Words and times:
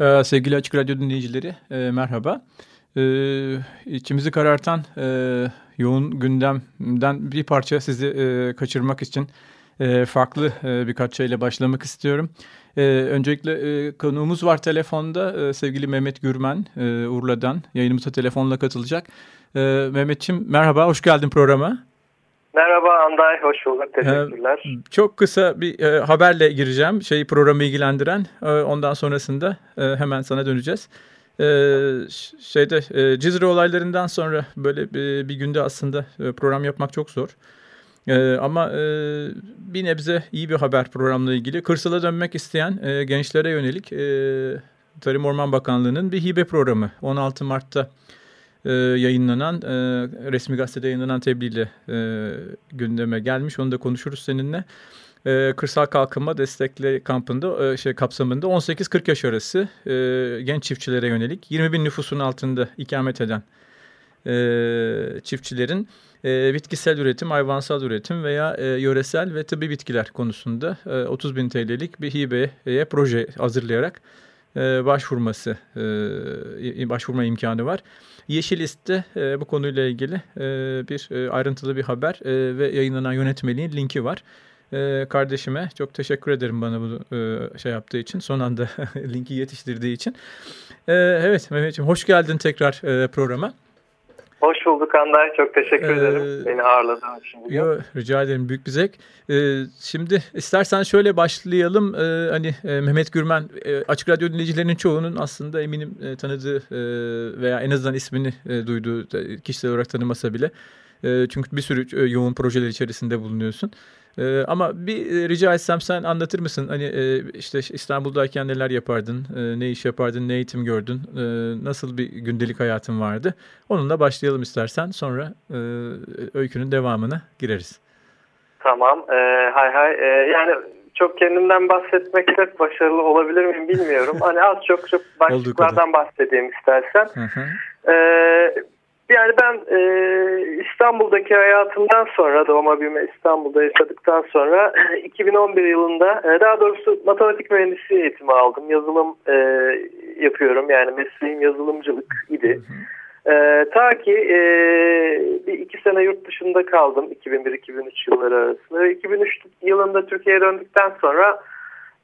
Ee, 0.00 0.24
sevgili 0.24 0.56
Açık 0.56 0.74
Radyo 0.74 0.98
dinleyicileri 0.98 1.54
e, 1.70 1.90
merhaba. 1.90 2.44
Ee, 2.96 3.56
içimizi 3.86 4.30
karartan 4.30 4.84
e, 4.96 5.06
yoğun 5.78 6.20
gündemden 6.20 7.32
bir 7.32 7.44
parça 7.44 7.80
sizi 7.80 8.06
e, 8.06 8.52
kaçırmak 8.56 9.02
için 9.02 9.28
farklı 10.06 10.52
birkaç 10.62 11.16
şeyle 11.16 11.40
başlamak 11.40 11.82
istiyorum. 11.82 12.30
Öncelikle 12.76 13.52
e, 13.86 13.92
konuğumuz 13.92 14.44
var 14.44 14.62
telefonda 14.62 15.54
sevgili 15.54 15.86
Mehmet 15.86 16.22
Gürmen 16.22 16.66
e, 16.76 17.06
Urla'dan 17.06 17.62
yayınımıza 17.74 18.10
telefonla 18.10 18.58
katılacak. 18.58 19.06
Mehmetçim 19.92 20.44
merhaba 20.48 20.86
hoş 20.86 21.00
geldin 21.00 21.30
programa. 21.30 21.86
Merhaba 22.56 22.88
Anday, 23.06 23.42
hoş 23.42 23.66
bulduk. 23.66 23.94
Teşekkürler. 23.94 24.62
Ee, 24.66 24.90
çok 24.90 25.16
kısa 25.16 25.60
bir 25.60 25.80
e, 25.80 26.00
haberle 26.00 26.48
gireceğim. 26.48 27.02
Şeyi 27.02 27.26
programı 27.26 27.64
ilgilendiren. 27.64 28.26
E, 28.42 28.46
ondan 28.46 28.94
sonrasında 28.94 29.56
e, 29.78 29.82
hemen 29.82 30.22
sana 30.22 30.46
döneceğiz. 30.46 30.88
E, 31.40 31.46
şeyde 32.40 32.76
e, 32.76 33.18
Cizre 33.20 33.46
olaylarından 33.46 34.06
sonra 34.06 34.44
böyle 34.56 34.94
bir, 34.94 35.28
bir 35.28 35.34
günde 35.34 35.62
aslında 35.62 36.06
e, 36.20 36.32
program 36.32 36.64
yapmak 36.64 36.92
çok 36.92 37.10
zor. 37.10 37.28
E, 38.08 38.36
ama 38.36 38.70
e, 38.70 38.80
bir 39.58 39.84
nebze 39.84 40.22
iyi 40.32 40.48
bir 40.48 40.54
haber 40.54 40.90
programla 40.90 41.34
ilgili. 41.34 41.62
Kırsala 41.62 42.02
dönmek 42.02 42.34
isteyen 42.34 42.78
e, 42.82 43.04
gençlere 43.04 43.50
yönelik 43.50 43.92
e, 43.92 43.98
Tarım 45.00 45.24
Orman 45.24 45.52
Bakanlığı'nın 45.52 46.12
bir 46.12 46.24
hibe 46.24 46.44
programı 46.44 46.90
16 47.02 47.44
Mart'ta 47.44 47.88
e, 48.66 48.72
yayınlanan, 48.72 49.54
e, 49.56 49.68
resmi 50.32 50.56
gazetede 50.56 50.86
yayınlanan 50.86 51.20
tebliğle 51.20 51.70
e, 51.88 51.96
gündeme 52.72 53.20
gelmiş. 53.20 53.58
Onu 53.58 53.72
da 53.72 53.76
konuşuruz 53.76 54.18
seninle. 54.18 54.64
E, 55.26 55.52
Kırsal 55.56 55.86
Kalkınma 55.86 56.38
Destekli 56.38 57.00
Kampı'nda 57.04 57.72
e, 57.72 57.76
şey 57.76 57.94
kapsamında 57.94 58.46
18-40 58.46 59.10
yaş 59.10 59.24
arası 59.24 59.68
e, 59.86 60.42
genç 60.42 60.62
çiftçilere 60.62 61.08
yönelik 61.08 61.50
20 61.50 61.72
bin 61.72 61.84
nüfusun 61.84 62.18
altında 62.18 62.68
ikamet 62.76 63.20
eden 63.20 63.42
e, 64.26 65.20
çiftçilerin 65.24 65.88
e, 66.24 66.54
bitkisel 66.54 66.98
üretim, 66.98 67.30
hayvansal 67.30 67.82
üretim 67.82 68.24
veya 68.24 68.54
e, 68.54 68.66
yöresel 68.66 69.34
ve 69.34 69.44
tıbbi 69.44 69.70
bitkiler 69.70 70.10
konusunda 70.10 70.76
e, 70.86 70.90
30 70.90 71.36
bin 71.36 71.48
TL'lik 71.48 72.00
bir 72.00 72.14
hibeye 72.14 72.84
proje 72.84 73.26
hazırlayarak 73.38 74.00
başvurması, 74.60 75.56
e, 75.76 76.88
başvurma 76.88 77.24
imkanı 77.24 77.64
var. 77.64 77.80
Yeşil 78.28 78.60
List'te 78.60 79.04
e, 79.16 79.40
bu 79.40 79.44
konuyla 79.44 79.84
ilgili 79.84 80.14
e, 80.14 80.40
bir 80.88 81.08
e, 81.10 81.30
ayrıntılı 81.30 81.76
bir 81.76 81.82
haber 81.82 82.20
e, 82.24 82.58
ve 82.58 82.68
yayınlanan 82.68 83.12
yönetmeliğin 83.12 83.72
linki 83.72 84.04
var. 84.04 84.22
E, 84.72 85.06
kardeşime 85.08 85.68
çok 85.74 85.94
teşekkür 85.94 86.30
ederim 86.32 86.60
bana 86.60 86.80
bu 86.80 87.16
e, 87.16 87.58
şey 87.58 87.72
yaptığı 87.72 87.98
için, 87.98 88.18
son 88.18 88.40
anda 88.40 88.68
linki 88.96 89.34
yetiştirdiği 89.34 89.94
için. 89.94 90.16
E, 90.88 90.92
evet 90.94 91.50
Mehmetciğim 91.50 91.88
hoş 91.88 92.04
geldin 92.04 92.38
tekrar 92.38 93.02
e, 93.04 93.08
programa. 93.08 93.54
Hoş 94.46 94.66
bulduk 94.66 94.94
Anday. 94.94 95.32
Çok 95.36 95.54
teşekkür 95.54 95.88
ee, 95.88 95.98
ederim 95.98 96.46
beni 96.46 96.62
ağırladığın 96.62 97.20
için. 97.20 97.40
Yo, 97.48 97.78
rica 97.96 98.22
ederim. 98.22 98.48
Büyük 98.48 98.66
bir 98.66 98.70
zevk. 98.70 98.92
Ee, 99.30 99.62
şimdi 99.80 100.22
istersen 100.34 100.82
şöyle 100.82 101.16
başlayalım. 101.16 101.94
Ee, 101.94 102.30
hani 102.30 102.54
e, 102.64 102.80
Mehmet 102.80 103.12
Gürmen 103.12 103.42
e, 103.64 103.82
Açık 103.82 104.08
Radyo 104.08 104.28
dinleyicilerinin 104.28 104.74
çoğunun 104.74 105.16
aslında 105.16 105.62
eminim 105.62 105.98
e, 106.02 106.16
tanıdığı 106.16 106.62
veya 107.42 107.60
en 107.60 107.70
azından 107.70 107.94
ismini 107.94 108.32
duyduğu 108.66 109.08
kişisel 109.40 109.70
olarak 109.70 109.88
tanımasa 109.88 110.34
bile. 110.34 110.50
Çünkü 111.28 111.56
bir 111.56 111.62
sürü 111.62 112.12
yoğun 112.12 112.34
projeler 112.34 112.68
içerisinde 112.68 113.20
bulunuyorsun. 113.20 113.70
Ee, 114.18 114.44
ama 114.48 114.86
bir 114.86 114.96
e, 114.96 115.28
rica 115.28 115.54
etsem 115.54 115.80
sen 115.80 116.02
anlatır 116.02 116.40
mısın? 116.40 116.68
Hani 116.68 116.84
e, 116.84 117.18
işte 117.34 117.58
İstanbul'dayken 117.58 118.48
neler 118.48 118.70
yapardın? 118.70 119.26
E, 119.36 119.60
ne 119.60 119.68
iş 119.68 119.84
yapardın? 119.84 120.28
Ne 120.28 120.34
eğitim 120.34 120.64
gördün? 120.64 121.00
E, 121.16 121.22
nasıl 121.64 121.98
bir 121.98 122.04
gündelik 122.12 122.60
hayatın 122.60 123.00
vardı? 123.00 123.34
Onunla 123.68 124.00
başlayalım 124.00 124.42
istersen. 124.42 124.90
Sonra 124.90 125.32
e, 125.50 125.58
öykünün 126.38 126.72
devamına 126.72 127.22
gireriz. 127.38 127.80
Tamam. 128.60 129.04
E, 129.10 129.50
hay 129.54 129.72
hay. 129.72 129.92
E, 129.92 130.30
yani 130.30 130.54
çok 130.94 131.18
kendimden 131.18 131.68
bahsetmekte 131.68 132.58
başarılı 132.58 133.02
olabilir 133.02 133.44
miyim 133.44 133.68
bilmiyorum. 133.68 134.16
hani 134.20 134.42
az 134.42 134.56
çok 134.64 134.88
çok 134.88 135.00
başlıklardan 135.20 135.92
bahsedeyim 135.92 136.50
istersen. 136.50 137.08
Hı 137.14 137.20
hı. 137.20 137.92
E, 137.92 137.94
yani 139.08 139.32
ben 139.42 139.76
e, 139.76 139.80
İstanbul'daki 140.64 141.34
hayatımdan 141.34 142.06
sonra 142.16 142.46
doğma 142.46 142.80
büyüme 142.80 143.06
İstanbul'da 143.16 143.62
yaşadıktan 143.62 144.24
sonra 144.32 144.72
2011 145.04 145.64
yılında 145.64 146.20
e, 146.24 146.40
daha 146.40 146.60
doğrusu 146.60 147.00
matematik 147.06 147.50
mühendisliği 147.50 148.00
eğitimi 148.00 148.32
aldım. 148.32 148.70
Yazılım 148.70 149.16
e, 149.28 149.34
yapıyorum 150.20 150.70
yani 150.70 150.90
mesleğim 150.90 151.40
yazılımcılık 151.42 152.14
idi. 152.30 152.60
E, 153.26 153.64
ta 153.74 153.90
ki 153.90 154.12
e, 154.12 154.38
bir 155.46 155.58
iki 155.58 155.82
sene 155.82 156.02
yurt 156.02 156.26
dışında 156.26 156.66
kaldım 156.66 157.12
2001-2003 157.12 158.10
yılları 158.10 158.34
arasında. 158.34 158.88
2003 158.88 159.38
yılında 159.62 160.06
Türkiye'ye 160.06 160.40
döndükten 160.40 160.92
sonra 161.00 161.38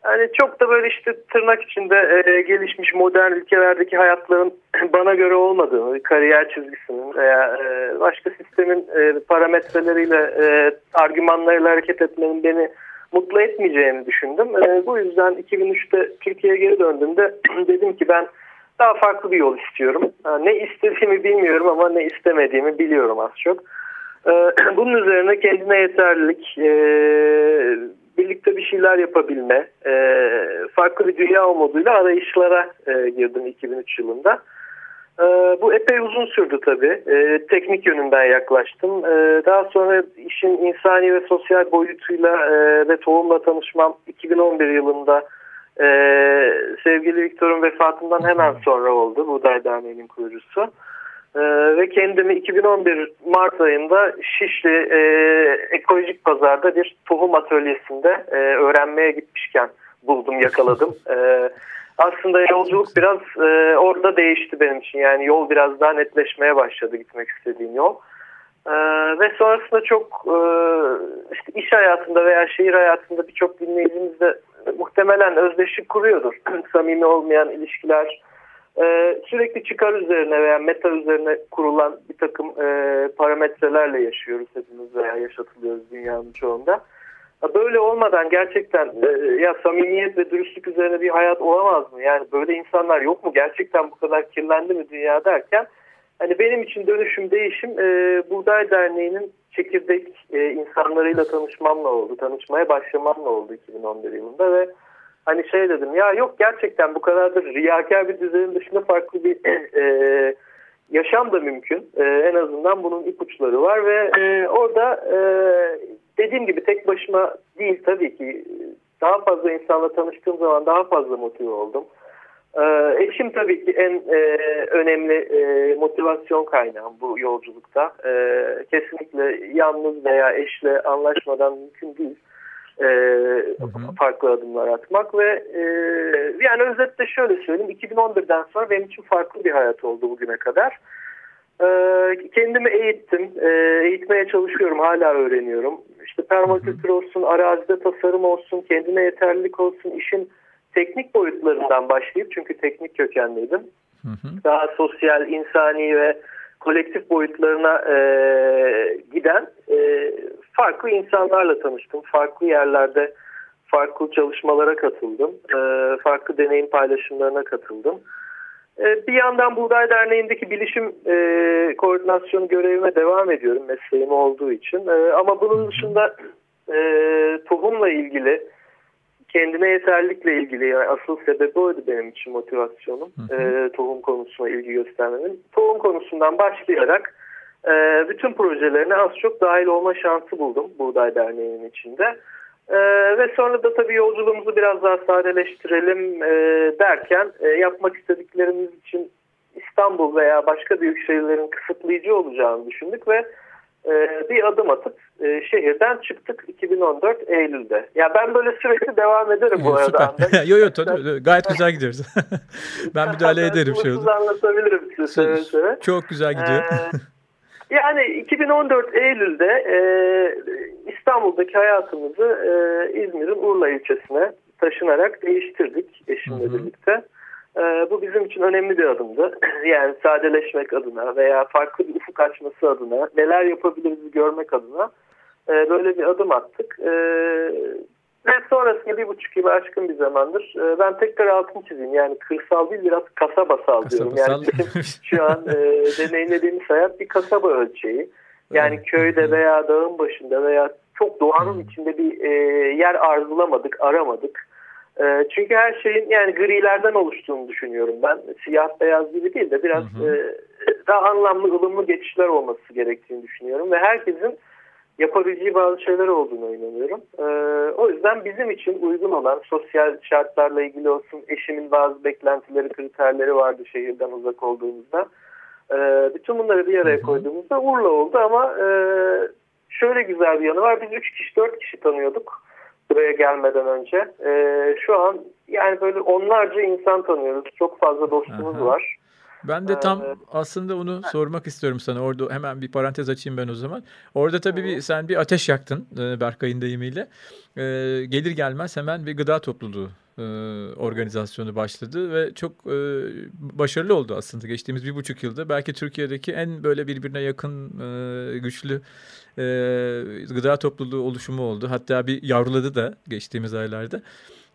Hani 0.02 0.28
çok 0.40 0.60
da 0.60 0.68
böyle 0.68 0.88
işte 0.88 1.12
tırnak 1.32 1.62
içinde 1.62 2.22
e, 2.26 2.40
gelişmiş 2.40 2.94
modern 2.94 3.32
ülkelerdeki 3.32 3.96
hayatların 3.96 4.54
bana 4.92 5.14
göre 5.14 5.34
olmadığını, 5.34 6.02
kariyer 6.02 6.48
çizgisinin 6.48 7.14
veya 7.14 7.56
e, 7.56 8.00
başka 8.00 8.30
sistemin 8.30 8.86
e, 8.96 9.20
parametreleriyle, 9.28 10.16
e, 10.16 10.72
argümanlarıyla 10.94 11.70
hareket 11.70 12.02
etmenin 12.02 12.44
beni 12.44 12.68
mutlu 13.12 13.40
etmeyeceğini 13.40 14.06
düşündüm. 14.06 14.48
E, 14.56 14.86
bu 14.86 14.98
yüzden 14.98 15.32
2003'te 15.32 16.16
Türkiye'ye 16.20 16.58
geri 16.58 16.78
döndüğümde 16.78 17.34
dedim 17.68 17.96
ki 17.96 18.08
ben 18.08 18.26
daha 18.78 18.94
farklı 18.94 19.32
bir 19.32 19.36
yol 19.36 19.58
istiyorum. 19.58 20.12
Yani 20.24 20.46
ne 20.46 20.58
istediğimi 20.58 21.24
bilmiyorum 21.24 21.68
ama 21.68 21.88
ne 21.88 22.04
istemediğimi 22.04 22.78
biliyorum 22.78 23.18
az 23.18 23.30
çok. 23.36 23.58
E, 24.26 24.30
bunun 24.76 25.02
üzerine 25.02 25.40
kendine 25.40 25.78
yeterlilik, 25.78 26.58
e, 26.58 26.68
birlikte 28.18 28.56
bir 28.56 28.62
şeyler 28.62 28.98
yapabilme, 28.98 29.68
e, 29.86 29.92
farklı 30.74 31.08
bir 31.08 31.16
dünya 31.16 31.48
umuduyla 31.48 31.92
arayışlara 31.92 32.70
e, 32.86 33.10
girdim 33.10 33.46
2003 33.46 33.98
yılında. 33.98 34.38
E, 35.20 35.24
bu 35.62 35.74
epey 35.74 35.98
uzun 35.98 36.26
sürdü 36.26 36.58
tabii. 36.64 37.02
E, 37.06 37.46
teknik 37.50 37.86
yönünden 37.86 38.24
yaklaştım. 38.24 39.04
E, 39.04 39.42
daha 39.46 39.64
sonra 39.64 40.02
işin 40.16 40.48
insani 40.48 41.14
ve 41.14 41.20
sosyal 41.20 41.72
boyutuyla 41.72 42.46
e, 42.46 42.88
ve 42.88 42.96
tohumla 42.96 43.42
tanışmam 43.42 43.96
2011 44.06 44.68
yılında 44.68 45.22
e, 45.80 45.86
sevgili 46.84 47.22
Viktor'un 47.22 47.62
vefatından 47.62 48.28
hemen 48.28 48.54
sonra 48.64 48.92
oldu. 48.92 49.26
Buğday 49.26 49.64
Derneği'nin 49.64 50.06
kurucusu. 50.06 50.66
Ee, 51.36 51.40
ve 51.76 51.88
kendimi 51.88 52.34
2011 52.34 53.12
Mart 53.26 53.60
ayında 53.60 54.12
Şişli 54.22 54.88
e, 54.90 54.98
ekolojik 55.70 56.24
pazarda 56.24 56.76
bir 56.76 56.96
tohum 57.04 57.34
atölyesinde 57.34 58.24
e, 58.30 58.36
öğrenmeye 58.36 59.10
gitmişken 59.10 59.68
buldum 60.02 60.40
yakaladım. 60.40 60.94
e, 61.10 61.48
aslında 61.98 62.40
yolculuk 62.40 62.86
biraz 62.96 63.18
e, 63.36 63.76
orada 63.76 64.16
değişti 64.16 64.60
benim 64.60 64.78
için 64.78 64.98
yani 64.98 65.24
yol 65.24 65.50
biraz 65.50 65.80
daha 65.80 65.92
netleşmeye 65.92 66.56
başladı 66.56 66.96
gitmek 66.96 67.28
istediğim 67.28 67.74
yol. 67.74 67.96
E, 68.66 68.72
ve 69.18 69.32
sonrasında 69.38 69.80
çok 69.80 70.24
e, 70.26 70.36
işte 71.32 71.52
iş 71.54 71.72
hayatında 71.72 72.24
veya 72.24 72.48
şehir 72.48 72.72
hayatında 72.72 73.28
birçok 73.28 73.60
dinleyicimiz 73.60 74.20
de 74.20 74.38
muhtemelen 74.78 75.36
özdeşlik 75.36 75.88
kuruyordur. 75.88 76.34
Samimi 76.72 77.06
olmayan 77.06 77.50
ilişkiler 77.50 78.22
e, 78.80 79.18
sürekli 79.26 79.64
çıkar 79.64 79.92
üzerine 79.94 80.42
veya 80.42 80.58
meta 80.58 80.88
üzerine 80.88 81.38
kurulan 81.50 82.00
bir 82.08 82.18
takım 82.18 82.46
e, 82.46 83.08
parametrelerle 83.16 84.02
yaşıyoruz 84.02 84.48
hepimiz 84.54 84.96
veya 84.96 85.16
yaşatılıyoruz 85.16 85.90
dünyanın 85.90 86.32
çoğunda. 86.32 86.80
Böyle 87.54 87.80
olmadan 87.80 88.30
gerçekten 88.30 88.92
e, 89.02 89.42
ya 89.42 89.54
samimiyet 89.62 90.18
ve 90.18 90.30
dürüstlük 90.30 90.68
üzerine 90.68 91.00
bir 91.00 91.08
hayat 91.08 91.42
olamaz 91.42 91.92
mı? 91.92 92.02
Yani 92.02 92.26
böyle 92.32 92.54
insanlar 92.54 93.00
yok 93.00 93.24
mu? 93.24 93.32
Gerçekten 93.34 93.90
bu 93.90 93.94
kadar 93.94 94.30
kirlendi 94.30 94.74
mi 94.74 94.90
dünya 94.90 95.24
derken 95.24 95.66
hani 96.18 96.38
benim 96.38 96.62
için 96.62 96.86
dönüşüm 96.86 97.30
değişim 97.30 97.70
e, 97.70 98.22
Buğday 98.30 98.70
Derneği'nin 98.70 99.32
çekirdek 99.50 100.26
e, 100.32 100.50
insanlarıyla 100.50 101.24
tanışmamla 101.24 101.88
oldu. 101.88 102.16
Tanışmaya 102.16 102.68
başlamamla 102.68 103.30
oldu 103.30 103.54
2011 103.54 104.12
yılında 104.12 104.52
ve 104.52 104.68
hani 105.24 105.48
şey 105.48 105.68
dedim 105.68 105.94
ya 105.94 106.12
yok 106.12 106.34
gerçekten 106.38 106.94
bu 106.94 107.00
kadardır 107.00 107.44
riyakar 107.44 108.08
bir 108.08 108.20
düzenin 108.20 108.54
dışında 108.54 108.80
farklı 108.80 109.24
bir 109.24 109.36
e, 109.76 110.34
yaşam 110.90 111.32
da 111.32 111.40
mümkün. 111.40 111.90
E, 111.96 112.04
en 112.04 112.34
azından 112.34 112.82
bunun 112.82 113.02
ipuçları 113.02 113.62
var 113.62 113.86
ve 113.86 114.10
e, 114.20 114.48
orada 114.48 115.04
e, 115.12 115.18
dediğim 116.18 116.46
gibi 116.46 116.64
tek 116.64 116.86
başıma 116.86 117.34
değil 117.58 117.82
tabii 117.86 118.16
ki 118.16 118.44
daha 119.00 119.20
fazla 119.20 119.52
insanla 119.52 119.92
tanıştığım 119.92 120.38
zaman 120.38 120.66
daha 120.66 120.84
fazla 120.84 121.16
motive 121.16 121.50
oldum. 121.50 121.84
Ee, 122.58 122.96
eşim 122.98 123.30
tabii 123.30 123.64
ki 123.64 123.70
en 123.70 124.02
e, 124.08 124.18
önemli 124.70 125.14
e, 125.14 125.74
motivasyon 125.74 126.44
kaynağım 126.44 126.92
bu 127.00 127.18
yolculukta. 127.18 127.92
E, 128.04 128.12
kesinlikle 128.70 129.46
yalnız 129.54 130.04
veya 130.04 130.32
eşle 130.32 130.80
anlaşmadan 130.80 131.58
mümkün 131.58 131.96
değil 131.96 132.16
e, 132.80 132.84
hı 132.84 133.64
hı. 133.64 133.94
farklı 133.98 134.30
adımlar 134.30 134.68
atmak 134.68 135.14
ve 135.14 135.44
e, 135.54 135.62
yani 136.44 136.62
özetle 136.62 137.06
şöyle 137.06 137.42
söyleyeyim 137.42 137.78
2011'den 137.82 138.44
sonra 138.52 138.70
benim 138.70 138.84
için 138.84 139.02
farklı 139.02 139.44
bir 139.44 139.50
hayat 139.50 139.84
oldu 139.84 140.10
bugüne 140.10 140.36
kadar. 140.36 140.78
E, 141.60 141.68
kendimi 142.34 142.70
eğittim, 142.70 143.30
e, 143.40 143.48
eğitmeye 143.84 144.28
çalışıyorum, 144.28 144.78
hala 144.78 145.14
öğreniyorum. 145.14 145.80
İşte 146.06 146.22
permakültür 146.22 146.88
olsun, 146.88 147.22
arazide 147.22 147.78
tasarım 147.78 148.24
olsun, 148.24 148.64
kendine 148.68 149.02
yeterlilik 149.02 149.60
olsun, 149.60 149.90
işin 149.90 150.30
teknik 150.74 151.14
boyutlarından 151.14 151.88
başlayıp 151.88 152.32
çünkü 152.32 152.56
teknik 152.56 152.96
kökenliydim. 152.96 153.60
Hı 154.02 154.08
hı. 154.08 154.44
Daha 154.44 154.66
sosyal, 154.76 155.28
insani 155.28 155.96
ve 155.96 156.18
kolektif 156.64 157.10
boyutlarına 157.10 157.78
e, 157.78 157.96
giden 159.12 159.46
e, 159.70 160.10
farklı 160.52 160.90
insanlarla 160.90 161.58
tanıştım. 161.58 162.00
Farklı 162.12 162.46
yerlerde 162.46 163.14
farklı 163.66 164.10
çalışmalara 164.10 164.76
katıldım. 164.76 165.30
E, 165.30 165.58
farklı 166.02 166.38
deneyim 166.38 166.70
paylaşımlarına 166.70 167.44
katıldım. 167.44 168.00
E, 168.78 169.06
bir 169.06 169.12
yandan 169.12 169.56
Buğday 169.56 169.90
Derneği'ndeki 169.90 170.50
bilişim 170.50 170.92
e, 171.06 171.14
koordinasyonu 171.78 172.48
görevime 172.48 172.94
devam 172.94 173.30
ediyorum 173.30 173.62
mesleğim 173.68 174.12
olduğu 174.12 174.52
için. 174.52 174.88
E, 174.88 175.12
ama 175.12 175.40
bunun 175.40 175.68
dışında 175.68 176.16
e, 176.74 176.78
tohumla 177.48 177.88
ilgili 177.88 178.42
kendine 179.32 179.68
yeterlikle 179.68 180.40
ilgili 180.40 180.68
yani 180.68 180.88
asıl 180.88 181.16
sebebi 181.26 181.58
oydu 181.58 181.80
benim 181.86 182.08
için 182.08 182.32
motivasyonum. 182.32 183.12
Hı 183.28 183.36
hı. 183.36 183.42
E, 183.42 183.72
tohum 183.72 184.00
konusuna 184.00 184.48
ilgi 184.48 184.72
göstermemin. 184.72 185.42
Tohum 185.52 185.78
konusundan 185.78 186.38
başlayarak 186.38 187.14
e, 187.66 188.04
bütün 188.08 188.32
projelerine 188.32 188.94
az 188.94 189.10
çok 189.16 189.40
dahil 189.40 189.66
olma 189.66 189.94
şansı 189.94 190.38
buldum 190.38 190.70
Buğday 190.78 191.14
Derneği'nin 191.14 191.68
içinde. 191.68 192.16
E, 192.68 192.78
ve 193.18 193.32
sonra 193.36 193.62
da 193.62 193.74
tabii 193.74 193.94
yolculuğumuzu 193.94 194.56
biraz 194.56 194.82
daha 194.82 194.98
sadeleştirelim 194.98 196.22
e, 196.22 196.28
derken 196.78 197.32
e, 197.40 197.48
yapmak 197.48 197.96
istediklerimiz 197.96 198.70
için 198.86 199.10
İstanbul 199.56 200.16
veya 200.16 200.46
başka 200.46 200.80
büyük 200.80 201.06
şehirlerin 201.06 201.48
kısıtlayıcı 201.48 202.16
olacağını 202.16 202.66
düşündük 202.66 203.08
ve 203.08 203.24
bir 204.30 204.44
adım 204.48 204.70
atıp 204.70 204.96
e, 205.20 205.42
şehirden 205.50 205.98
çıktık 206.02 206.44
2014 206.48 207.30
Eylül'de. 207.30 207.88
Ya 207.94 208.12
ben 208.14 208.34
böyle 208.34 208.56
sürekli 208.62 208.96
devam 208.96 209.32
ederim 209.32 209.58
bu 209.64 209.74
arada. 209.76 210.14
yo 210.46 210.56
yo 210.56 210.68
gayet 211.20 211.48
güzel 211.48 211.72
gidiyoruz. 211.72 212.02
ben 212.94 213.08
müdahale 213.08 213.46
ederim 213.46 213.74
şey 213.82 213.92
oldu. 213.92 214.10
anlatabilirim 214.10 214.88
size 214.96 215.06
seve 215.06 215.36
seve. 215.36 215.78
Çok 215.80 216.08
güzel 216.08 216.32
gidiyor. 216.32 216.62
Ee, 216.62 216.96
yani 217.70 218.04
2014 218.04 218.94
Eylül'de 218.94 219.46
e, 219.46 219.76
İstanbul'daki 220.92 221.52
hayatımızı 221.52 222.22
e, 222.22 222.52
İzmir'in 223.00 223.42
Urla 223.42 223.68
ilçesine 223.68 224.32
taşınarak 224.58 225.22
değiştirdik 225.22 226.02
eşimle 226.08 226.44
Hı-hı. 226.44 226.58
birlikte. 226.58 227.02
E, 227.56 227.90
bu 227.90 228.02
bizim 228.02 228.24
için 228.24 228.42
önemli 228.42 228.78
bir 228.78 228.84
adımdı. 228.84 229.38
yani 229.66 229.94
sadeleşmek 230.02 230.72
adına 230.72 231.16
veya 231.16 231.44
farklı 231.44 231.88
bir 231.88 231.94
ufuk 231.94 232.20
açması 232.20 232.70
adına, 232.70 233.08
neler 233.16 233.44
yapabiliriz 233.44 234.10
görmek 234.10 234.52
adına 234.52 234.90
e, 235.48 235.70
böyle 235.70 235.98
bir 235.98 236.04
adım 236.04 236.32
attık. 236.32 236.78
E, 236.80 236.92
ve 238.26 238.32
sonrasında 238.50 238.96
bir 238.96 239.08
buçuk 239.08 239.36
yıl 239.36 239.46
aşkın 239.46 239.88
bir 239.88 239.94
zamandır 239.94 240.54
e, 240.56 240.78
ben 240.78 240.98
tekrar 240.98 241.26
altını 241.26 241.62
çizeyim. 241.64 241.94
Yani 241.94 242.18
kırsal 242.18 242.70
değil 242.70 242.84
biraz 242.84 243.02
kasabasal 243.14 243.90
diyorum. 243.90 244.14
Yani 244.16 244.46
bizim 244.46 244.82
şu 245.02 245.24
an 245.24 245.44
e, 245.48 245.54
deneyimlediğimiz 245.98 246.70
hayat 246.70 247.00
bir 247.00 247.08
kasaba 247.08 247.48
ölçeği. 247.48 248.10
Yani 248.52 248.82
köyde 248.82 249.30
veya 249.30 249.68
dağın 249.68 249.98
başında 249.98 250.44
veya 250.44 250.70
çok 250.94 251.20
doğanın 251.20 251.60
içinde 251.60 251.98
bir 251.98 252.20
e, 252.20 252.28
yer 252.72 252.94
arzulamadık, 252.94 253.76
aramadık. 253.80 254.48
E, 255.00 255.24
çünkü 255.30 255.54
her 255.54 255.72
şeyin 255.82 256.10
yani 256.10 256.32
grilerden 256.32 256.94
oluştuğunu 256.94 257.48
düşünüyorum 257.48 257.94
ben. 258.02 258.18
Siyah 258.44 258.68
beyaz 258.80 259.12
gibi 259.12 259.34
değil 259.34 259.50
de 259.50 259.62
biraz 259.62 259.84
hı 259.84 260.04
hı. 260.04 260.16
E, 260.16 260.34
daha 260.86 261.10
anlamlı, 261.10 261.48
ılımlı 261.48 261.86
geçişler 261.86 262.28
olması 262.28 262.72
gerektiğini 262.74 263.22
düşünüyorum. 263.22 263.72
Ve 263.72 263.78
herkesin 263.78 264.38
yapabileceği 264.98 265.54
bazı 265.54 265.82
şeyler 265.82 266.08
olduğunu 266.08 266.54
inanıyorum. 266.54 267.00
E, 267.18 267.24
o 267.72 267.90
yüzden 267.90 268.24
bizim 268.24 268.50
için 268.50 268.78
uygun 268.82 269.12
olan 269.12 269.40
sosyal 269.44 269.96
şartlarla 270.02 270.62
ilgili 270.62 270.90
olsun, 270.90 271.22
eşimin 271.28 271.70
bazı 271.70 272.04
beklentileri, 272.04 272.68
kriterleri 272.68 273.34
vardı 273.34 273.62
şehirden 273.66 274.10
uzak 274.10 274.42
olduğumuzda. 274.42 275.06
E, 275.70 276.10
bütün 276.14 276.38
bunları 276.38 276.66
bir 276.66 276.78
araya 276.78 277.02
koyduğumuzda 277.02 277.60
Urla 277.60 277.88
oldu 277.88 278.18
ama 278.18 278.54
e, 278.58 278.66
şöyle 279.68 280.02
güzel 280.02 280.40
bir 280.40 280.46
yanı 280.46 280.60
var. 280.60 280.82
Biz 280.82 280.92
3 280.92 281.10
kişi, 281.10 281.36
4 281.36 281.58
kişi 281.58 281.76
tanıyorduk 281.76 282.42
buraya 282.90 283.12
gelmeden 283.12 283.66
önce. 283.66 283.96
E, 284.26 284.30
şu 284.86 285.00
an 285.00 285.20
yani 285.48 285.80
böyle 285.80 286.00
onlarca 286.00 286.60
insan 286.60 287.02
tanıyoruz. 287.02 287.44
Çok 287.58 287.80
fazla 287.80 288.10
dostumuz 288.10 288.56
Aha. 288.56 288.64
var. 288.64 288.96
Ben 289.44 289.68
de 289.68 289.80
tam 289.80 290.02
ee, 290.02 290.14
aslında 290.32 290.76
onu 290.76 290.92
evet. 290.92 291.06
sormak 291.12 291.46
istiyorum 291.46 291.80
sana. 291.80 292.02
Orada 292.02 292.34
hemen 292.34 292.60
bir 292.60 292.72
parantez 292.72 293.08
açayım 293.08 293.36
ben 293.36 293.48
o 293.48 293.54
zaman. 293.54 293.82
Orada 294.14 294.40
tabii 294.40 294.64
bir, 294.64 294.80
sen 294.80 295.08
bir 295.08 295.16
ateş 295.16 295.48
yaktın 295.48 295.86
e, 295.98 296.20
Berkay'ın 296.20 296.60
deyimiyle. 296.60 297.00
E, 297.56 297.62
gelir 298.04 298.30
gelmez 298.30 298.76
hemen 298.76 299.06
bir 299.06 299.16
gıda 299.16 299.38
topluluğu 299.38 299.88
e, 300.18 300.22
organizasyonu 300.76 301.56
başladı 301.56 302.14
ve 302.14 302.34
çok 302.34 302.52
e, 302.52 302.76
başarılı 303.38 303.94
oldu 303.94 304.14
aslında 304.16 304.46
geçtiğimiz 304.46 304.86
bir 304.86 304.94
buçuk 304.94 305.22
yılda. 305.22 305.48
Belki 305.48 305.72
Türkiye'deki 305.72 306.32
en 306.32 306.64
böyle 306.64 306.86
birbirine 306.86 307.20
yakın 307.20 307.80
e, 307.80 308.38
güçlü 308.38 308.80
e, 309.38 309.44
gıda 310.34 310.56
topluluğu 310.56 311.00
oluşumu 311.00 311.42
oldu. 311.42 311.66
Hatta 311.70 312.06
bir 312.06 312.22
yavruladı 312.22 312.74
da 312.74 312.94
geçtiğimiz 313.08 313.54
aylarda. 313.54 314.02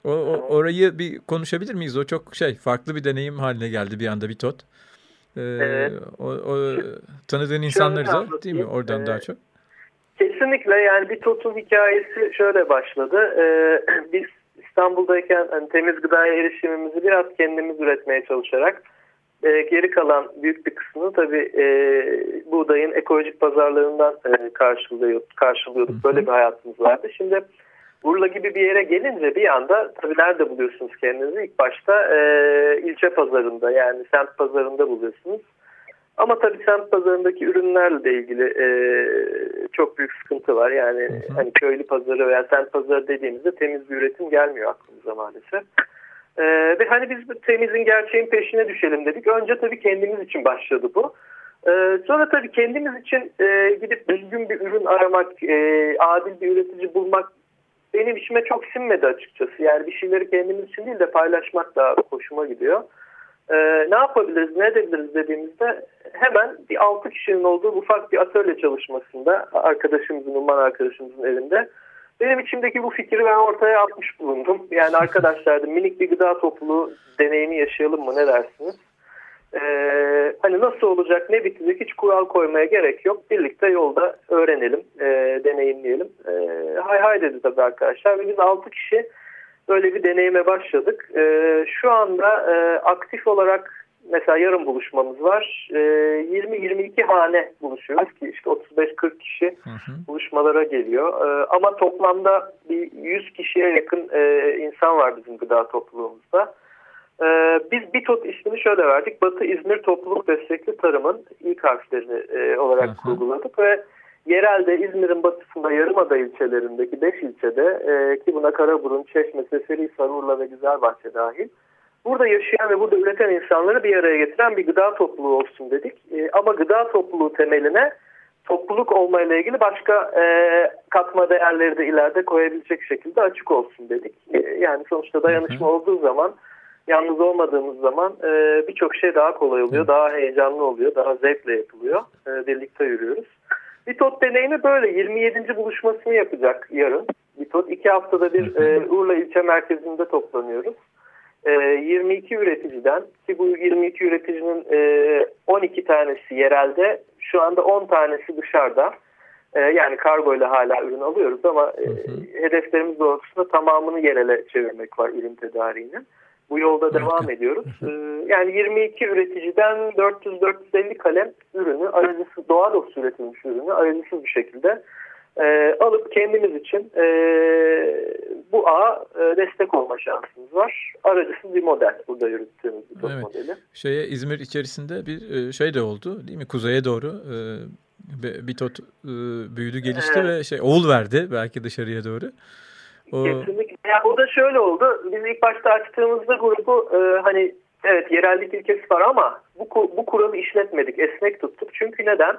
O, 0.04 0.12
o, 0.12 0.56
orayı 0.56 1.00
bir 1.00 1.19
konuşabilir 1.19 1.74
miyiz? 1.74 1.98
O 1.98 2.04
çok 2.04 2.36
şey 2.36 2.56
farklı 2.56 2.95
bir 2.95 3.04
deneyim 3.04 3.40
haline 3.40 3.69
geldi 3.69 3.99
bir 3.99 4.07
anda 4.07 4.30
bir 4.30 4.35
tot. 4.35 4.56
Ee, 5.37 5.42
evet. 5.42 5.94
O, 6.19 6.26
o 6.26 6.76
tanıdığın 7.28 7.61
insanları 7.61 8.07
da 8.07 8.42
değil 8.44 8.56
mi 8.56 8.66
oradan 8.66 9.02
ee, 9.02 9.06
daha 9.06 9.19
çok? 9.19 9.37
Kesinlikle 10.19 10.76
yani 10.76 11.09
bir 11.09 11.21
totun 11.21 11.57
hikayesi 11.57 12.33
şöyle 12.33 12.69
başladı. 12.69 13.18
Ee, 13.37 13.81
biz 14.14 14.26
İstanbul'dayken 14.78 15.48
hani, 15.52 15.69
temiz 15.69 15.96
gıdaya 15.96 16.34
erişimimizi 16.34 17.04
biraz 17.04 17.26
kendimiz 17.38 17.80
üretmeye 17.80 18.26
çalışarak 18.26 18.84
e, 19.44 19.62
geri 19.62 19.90
kalan 19.90 20.28
büyük 20.42 20.66
bir 20.66 20.76
kısmını 20.76 21.14
tabii 21.14 21.52
e, 21.57 21.66
buğdayın 22.52 22.92
ekolojik 22.92 23.40
pazarlarından 23.40 24.16
e, 24.26 24.54
karşılıyorduk. 24.54 25.38
karşılıyorduk. 25.38 25.96
Böyle 26.04 26.22
bir 26.22 26.31
hayatımız 26.31 26.80
vardı. 26.80 27.10
Şimdi 27.18 27.42
Urla 28.04 28.28
gibi 28.28 28.56
bir 28.56 28.62
yere 28.62 28.84
gelince 28.84 29.36
bir 29.36 29.56
anda 29.56 29.94
tabii 30.02 30.14
nerede 30.18 30.50
buluyorsunuz 30.50 30.92
kendinizi? 31.02 31.44
İlk 31.44 31.60
başta 31.60 32.16
e, 32.16 32.19
ilçe 32.84 33.10
pazarında 33.10 33.72
yani 33.72 34.04
semt 34.12 34.38
pazarında 34.38 34.90
buluyorsunuz. 34.90 35.42
Ama 36.18 36.40
tabii 36.40 36.64
semt 36.66 36.92
pazarındaki 36.92 37.46
ürünlerle 37.46 38.04
de 38.04 38.14
ilgili 38.14 38.44
e, 38.44 38.68
çok 39.78 39.98
büyük 39.98 40.14
sıkıntı 40.14 40.56
var. 40.56 40.72
Yani 40.72 41.00
hı 41.00 41.14
hı. 41.14 41.34
hani 41.36 41.52
köylü 41.54 41.88
pazarı 41.88 42.28
veya 42.28 42.44
semt 42.50 42.72
pazarı 42.72 43.07
dediğimizde 43.07 43.52
temiz 43.56 43.90
bir 43.90 43.96
üretim 43.96 44.30
gelmiyor 44.30 44.69
aklımıza 44.69 45.16
maalesef. 45.16 45.64
E, 46.38 46.44
ve 46.80 46.86
hani 46.90 47.10
biz 47.10 47.42
temizin 47.42 47.86
gerçeğin 47.86 48.28
peşine 48.28 48.68
düşelim 48.68 49.06
dedik. 49.06 49.28
Önce 49.28 49.60
tabii 49.60 49.80
kendimiz 49.80 50.19
için 50.19 50.46
başladı 50.46 50.90
bu. 50.96 51.14
Ee, 51.68 52.00
sonra 52.07 52.30
tabii 52.30 52.52
kendimiz 52.52 53.02
için 53.02 53.31
e, 53.40 53.78
gidip 53.81 54.10
düzgün 54.10 54.50
bir 54.50 54.62
ürün 54.62 54.86
aramak, 54.86 55.44
e, 55.44 55.96
adil 56.00 56.42
bir 56.42 56.52
üretici 56.52 56.94
bulmak 56.94 57.31
benim 57.94 58.16
işime 58.16 58.44
çok 58.44 58.66
sinmedi 58.66 59.07
açıkçası. 59.07 59.64
Yani 59.64 59.88
bir 59.88 59.92
şeyleri 59.92 60.30
kendimiz 60.30 60.66
için 60.66 60.86
değil 60.86 61.00
de 61.00 61.12
paylaşmak 61.12 61.76
daha 61.76 61.96
hoşuma 62.10 62.46
gidiyor. 62.46 62.84
Ee, 63.51 63.87
ne 63.89 63.95
yapabiliriz, 63.95 64.57
ne 64.57 64.68
edebiliriz 64.68 65.13
dediğimizde 65.16 65.85
hemen 66.13 66.57
bir 66.69 66.83
altı 66.83 67.09
kişinin 67.09 67.44
olduğu 67.44 67.71
ufak 67.71 68.11
bir 68.11 68.18
atölye 68.18 68.57
çalışmasında 68.57 69.49
arkadaşımızın, 69.54 70.35
Umman 70.35 70.57
arkadaşımızın 70.57 71.23
evinde 71.23 71.69
benim 72.19 72.39
içimdeki 72.39 72.83
bu 72.83 72.89
fikri 72.89 73.25
ben 73.25 73.37
ortaya 73.37 73.81
atmış 73.81 74.19
bulundum. 74.19 74.68
Yani 74.71 74.97
arkadaşlar 75.01 75.61
minik 75.61 75.99
bir 75.99 76.09
gıda 76.09 76.39
topluluğu 76.39 76.94
deneyimi 77.19 77.57
yaşayalım 77.57 78.06
mı 78.06 78.16
ne 78.16 78.27
dersiniz? 78.27 78.75
Ee, 79.54 80.35
hani 80.42 80.59
nasıl 80.59 80.87
olacak 80.87 81.30
ne 81.30 81.44
bitecek 81.44 81.81
hiç 81.81 81.94
kural 81.94 82.25
koymaya 82.25 82.66
gerek 82.66 83.06
yok. 83.06 83.31
Birlikte 83.31 83.68
yolda 83.68 84.16
öğrenelim, 84.30 84.81
e, 84.99 85.06
deneyimleyelim. 85.44 86.09
E, 86.27 86.33
hay 86.80 86.99
hay 86.99 87.21
dedi 87.21 87.42
tabii 87.42 87.61
arkadaşlar. 87.61 88.19
Ve 88.19 88.27
biz 88.27 88.39
6 88.39 88.69
kişi 88.69 89.09
Böyle 89.69 89.95
bir 89.95 90.04
deneyime 90.04 90.45
başladık. 90.45 91.09
E, 91.16 91.66
şu 91.81 91.92
anda 91.92 92.54
e, 92.54 92.80
aktif 92.80 93.28
olarak 93.28 93.88
mesela 94.12 94.38
yarın 94.38 94.66
buluşmamız 94.66 95.24
var. 95.24 95.69
E, 95.71 95.78
20-22 95.78 97.04
hane 97.04 97.52
buluşuyoruz 97.62 98.14
ki 98.14 98.31
işte 98.33 98.50
35-40 98.50 99.18
kişi 99.18 99.57
hı 99.64 99.69
hı. 99.69 100.07
buluşmalara 100.07 100.64
geliyor. 100.64 101.28
E, 101.28 101.45
ama 101.45 101.76
toplamda 101.76 102.54
bir 102.69 102.92
100 102.92 103.33
kişiye 103.33 103.69
yakın 103.69 104.09
e, 104.12 104.52
insan 104.57 104.97
var 104.97 105.18
bizim 105.18 105.38
gıda 105.38 105.68
topluluğumuzda. 105.68 106.54
Ee, 107.21 107.59
biz 107.71 107.94
BİTOT 107.94 108.26
ismini 108.26 108.59
şöyle 108.59 108.88
verdik. 108.88 109.21
Batı 109.21 109.45
İzmir 109.45 109.81
Topluluk 109.81 110.28
Destekli 110.28 110.78
Tarım'ın 110.78 111.26
ilk 111.40 111.64
harflerini 111.64 112.19
e, 112.19 112.59
olarak 112.59 112.90
hı 112.90 112.92
hı. 112.92 112.97
kurguladık 113.04 113.59
ve 113.59 113.83
yerelde 114.28 114.78
İzmir'in 114.80 115.24
batısında 115.24 115.72
Yarımada 115.72 116.18
ilçelerindeki 116.18 117.02
5 117.02 117.24
ilçede 117.24 117.64
e, 117.64 118.19
ki 118.19 118.36
buna 118.36 118.52
Karaburun, 118.52 119.04
Çeşme, 119.04 119.44
Seferihisar, 119.44 120.10
Urla 120.10 120.40
ve 120.40 120.46
Güzelbahçe 120.46 121.14
dahil 121.14 121.48
burada 122.06 122.28
yaşayan 122.28 122.69
ve 122.69 122.80
burada 122.80 122.98
üreten 122.98 123.30
insanları 123.30 123.84
bir 123.84 123.96
araya 123.96 124.18
getiren 124.18 124.57
bir 124.57 124.66
gıda 124.66 124.94
topluluğu 124.94 125.38
olsun 125.38 125.72
dedik. 125.72 125.94
E, 126.12 126.30
ama 126.34 126.52
gıda 126.52 126.92
topluluğu 126.92 127.34
temeline 127.34 127.92
topluluk 128.46 128.92
olmayla 128.92 129.36
ilgili 129.36 129.60
başka 129.60 130.12
e, 130.22 130.24
katma 130.90 131.30
değerleri 131.30 131.78
de 131.78 131.88
ileride 131.88 132.26
koyabilecek 132.26 132.84
şekilde 132.84 133.22
açık 133.22 133.52
olsun 133.52 133.90
dedik. 133.90 134.14
E, 134.34 134.40
yani 134.60 134.84
sonuçta 134.90 135.24
dayanışma 135.24 135.69
olduğu 135.69 136.00
zaman 136.00 136.36
yalnız 136.88 137.19
olmadığımız 137.19 137.80
zaman 137.80 138.14
e, 138.24 138.64
birçok 138.68 138.96
şey 138.96 139.16
daha 139.16 139.34
kolay 139.34 139.64
oluyor, 139.64 139.88
daha 139.88 140.10
heyecanlı 140.10 140.64
oluyor, 140.64 140.96
daha 140.96 141.16
zevkle 141.16 141.56
yapılıyor. 141.56 142.02
E, 142.28 142.48
birlikte 142.48 142.86
yürüyoruz. 142.86 143.36
Bitot 143.87 144.21
deneyimi 144.21 144.63
böyle 144.63 144.87
27. 144.99 145.56
buluşmasını 145.56 146.13
yapacak 146.13 146.67
yarın. 146.71 147.07
Bitot 147.39 147.71
iki 147.71 147.89
haftada 147.89 148.33
bir 148.33 148.56
e, 148.56 148.87
Urla 148.87 149.15
ilçe 149.15 149.41
merkezinde 149.41 150.06
toplanıyoruz. 150.06 150.75
E, 151.45 151.51
22 151.51 152.35
üreticiden 152.35 153.03
ki 153.27 153.37
bu 153.37 153.47
22 153.47 154.06
üreticinin 154.06 154.65
e, 154.71 155.25
12 155.47 155.83
tanesi 155.83 156.35
yerelde 156.35 157.03
şu 157.19 157.41
anda 157.41 157.61
10 157.61 157.85
tanesi 157.85 158.37
dışarıda. 158.41 158.94
E, 159.53 159.59
yani 159.59 159.97
kargo 159.97 160.35
ile 160.35 160.45
hala 160.45 160.83
ürün 160.83 161.01
alıyoruz 161.01 161.45
ama 161.45 161.73
e, 161.77 161.85
hedeflerimiz 162.41 162.99
doğrultusunda 162.99 163.47
tamamını 163.47 163.99
yerele 163.99 164.47
çevirmek 164.47 164.99
var 164.99 165.09
ürün 165.09 165.35
tedariğinin. 165.35 166.07
Bu 166.49 166.59
yolda 166.59 166.94
devam 166.94 167.30
ediyoruz. 167.30 167.66
Ee, 167.81 168.25
yani 168.27 168.57
22 168.57 169.06
üreticiden 169.06 169.77
400-450 169.77 170.97
kalem 170.97 171.33
ürünü, 171.54 171.89
aracısı 171.89 172.49
doğa 172.49 172.73
dostu 172.73 173.01
üretilmiş 173.01 173.45
ürünü 173.45 173.73
aracısız 173.73 174.23
bir 174.23 174.30
şekilde 174.30 174.83
e, 175.39 175.75
alıp 175.80 176.11
kendimiz 176.11 176.61
için 176.61 176.92
e, 176.95 177.06
bu 178.51 178.69
ağa 178.69 179.06
e, 179.16 179.37
destek 179.37 179.73
olma 179.73 179.99
şansımız 179.99 180.54
var. 180.54 180.94
Aracısız 181.04 181.56
bir 181.56 181.63
model 181.63 182.01
burada 182.07 182.27
yürüttüğümüz 182.27 182.83
bir 182.89 183.09
evet. 183.09 183.23
modeli. 183.23 183.56
Şeye 183.73 184.07
İzmir 184.07 184.39
içerisinde 184.39 185.06
bir 185.06 185.47
e, 185.47 185.51
şey 185.51 185.73
de 185.73 185.81
oldu 185.81 186.27
değil 186.27 186.37
mi? 186.37 186.47
Kuzeye 186.47 186.83
doğru 186.83 187.07
e, 187.07 187.37
Bitot 188.47 188.80
e, 188.80 188.85
büyüdü 189.57 189.80
gelişti 189.80 190.19
evet. 190.19 190.30
ve 190.30 190.44
şey 190.44 190.61
oğul 190.61 190.89
verdi 190.89 191.27
belki 191.31 191.63
dışarıya 191.63 192.04
doğru. 192.04 192.31
O... 193.11 193.23
Kesinlikle. 193.23 193.75
Yani 193.87 194.04
o 194.04 194.18
da 194.18 194.27
şöyle 194.37 194.59
oldu. 194.59 195.03
Biz 195.11 195.25
ilk 195.25 195.41
başta 195.41 195.69
açtığımızda 195.69 196.35
grubu 196.35 196.89
e, 196.94 197.21
hani 197.21 197.56
evet 197.83 198.11
yerellik 198.11 198.53
ilkesi 198.53 198.83
var 198.91 199.01
ama 199.01 199.41
bu, 199.59 199.91
bu 199.97 200.06
kuralı 200.06 200.37
işletmedik. 200.37 200.99
Esnek 200.99 201.41
tuttuk. 201.41 201.69
Çünkü 201.73 202.06
neden? 202.06 202.37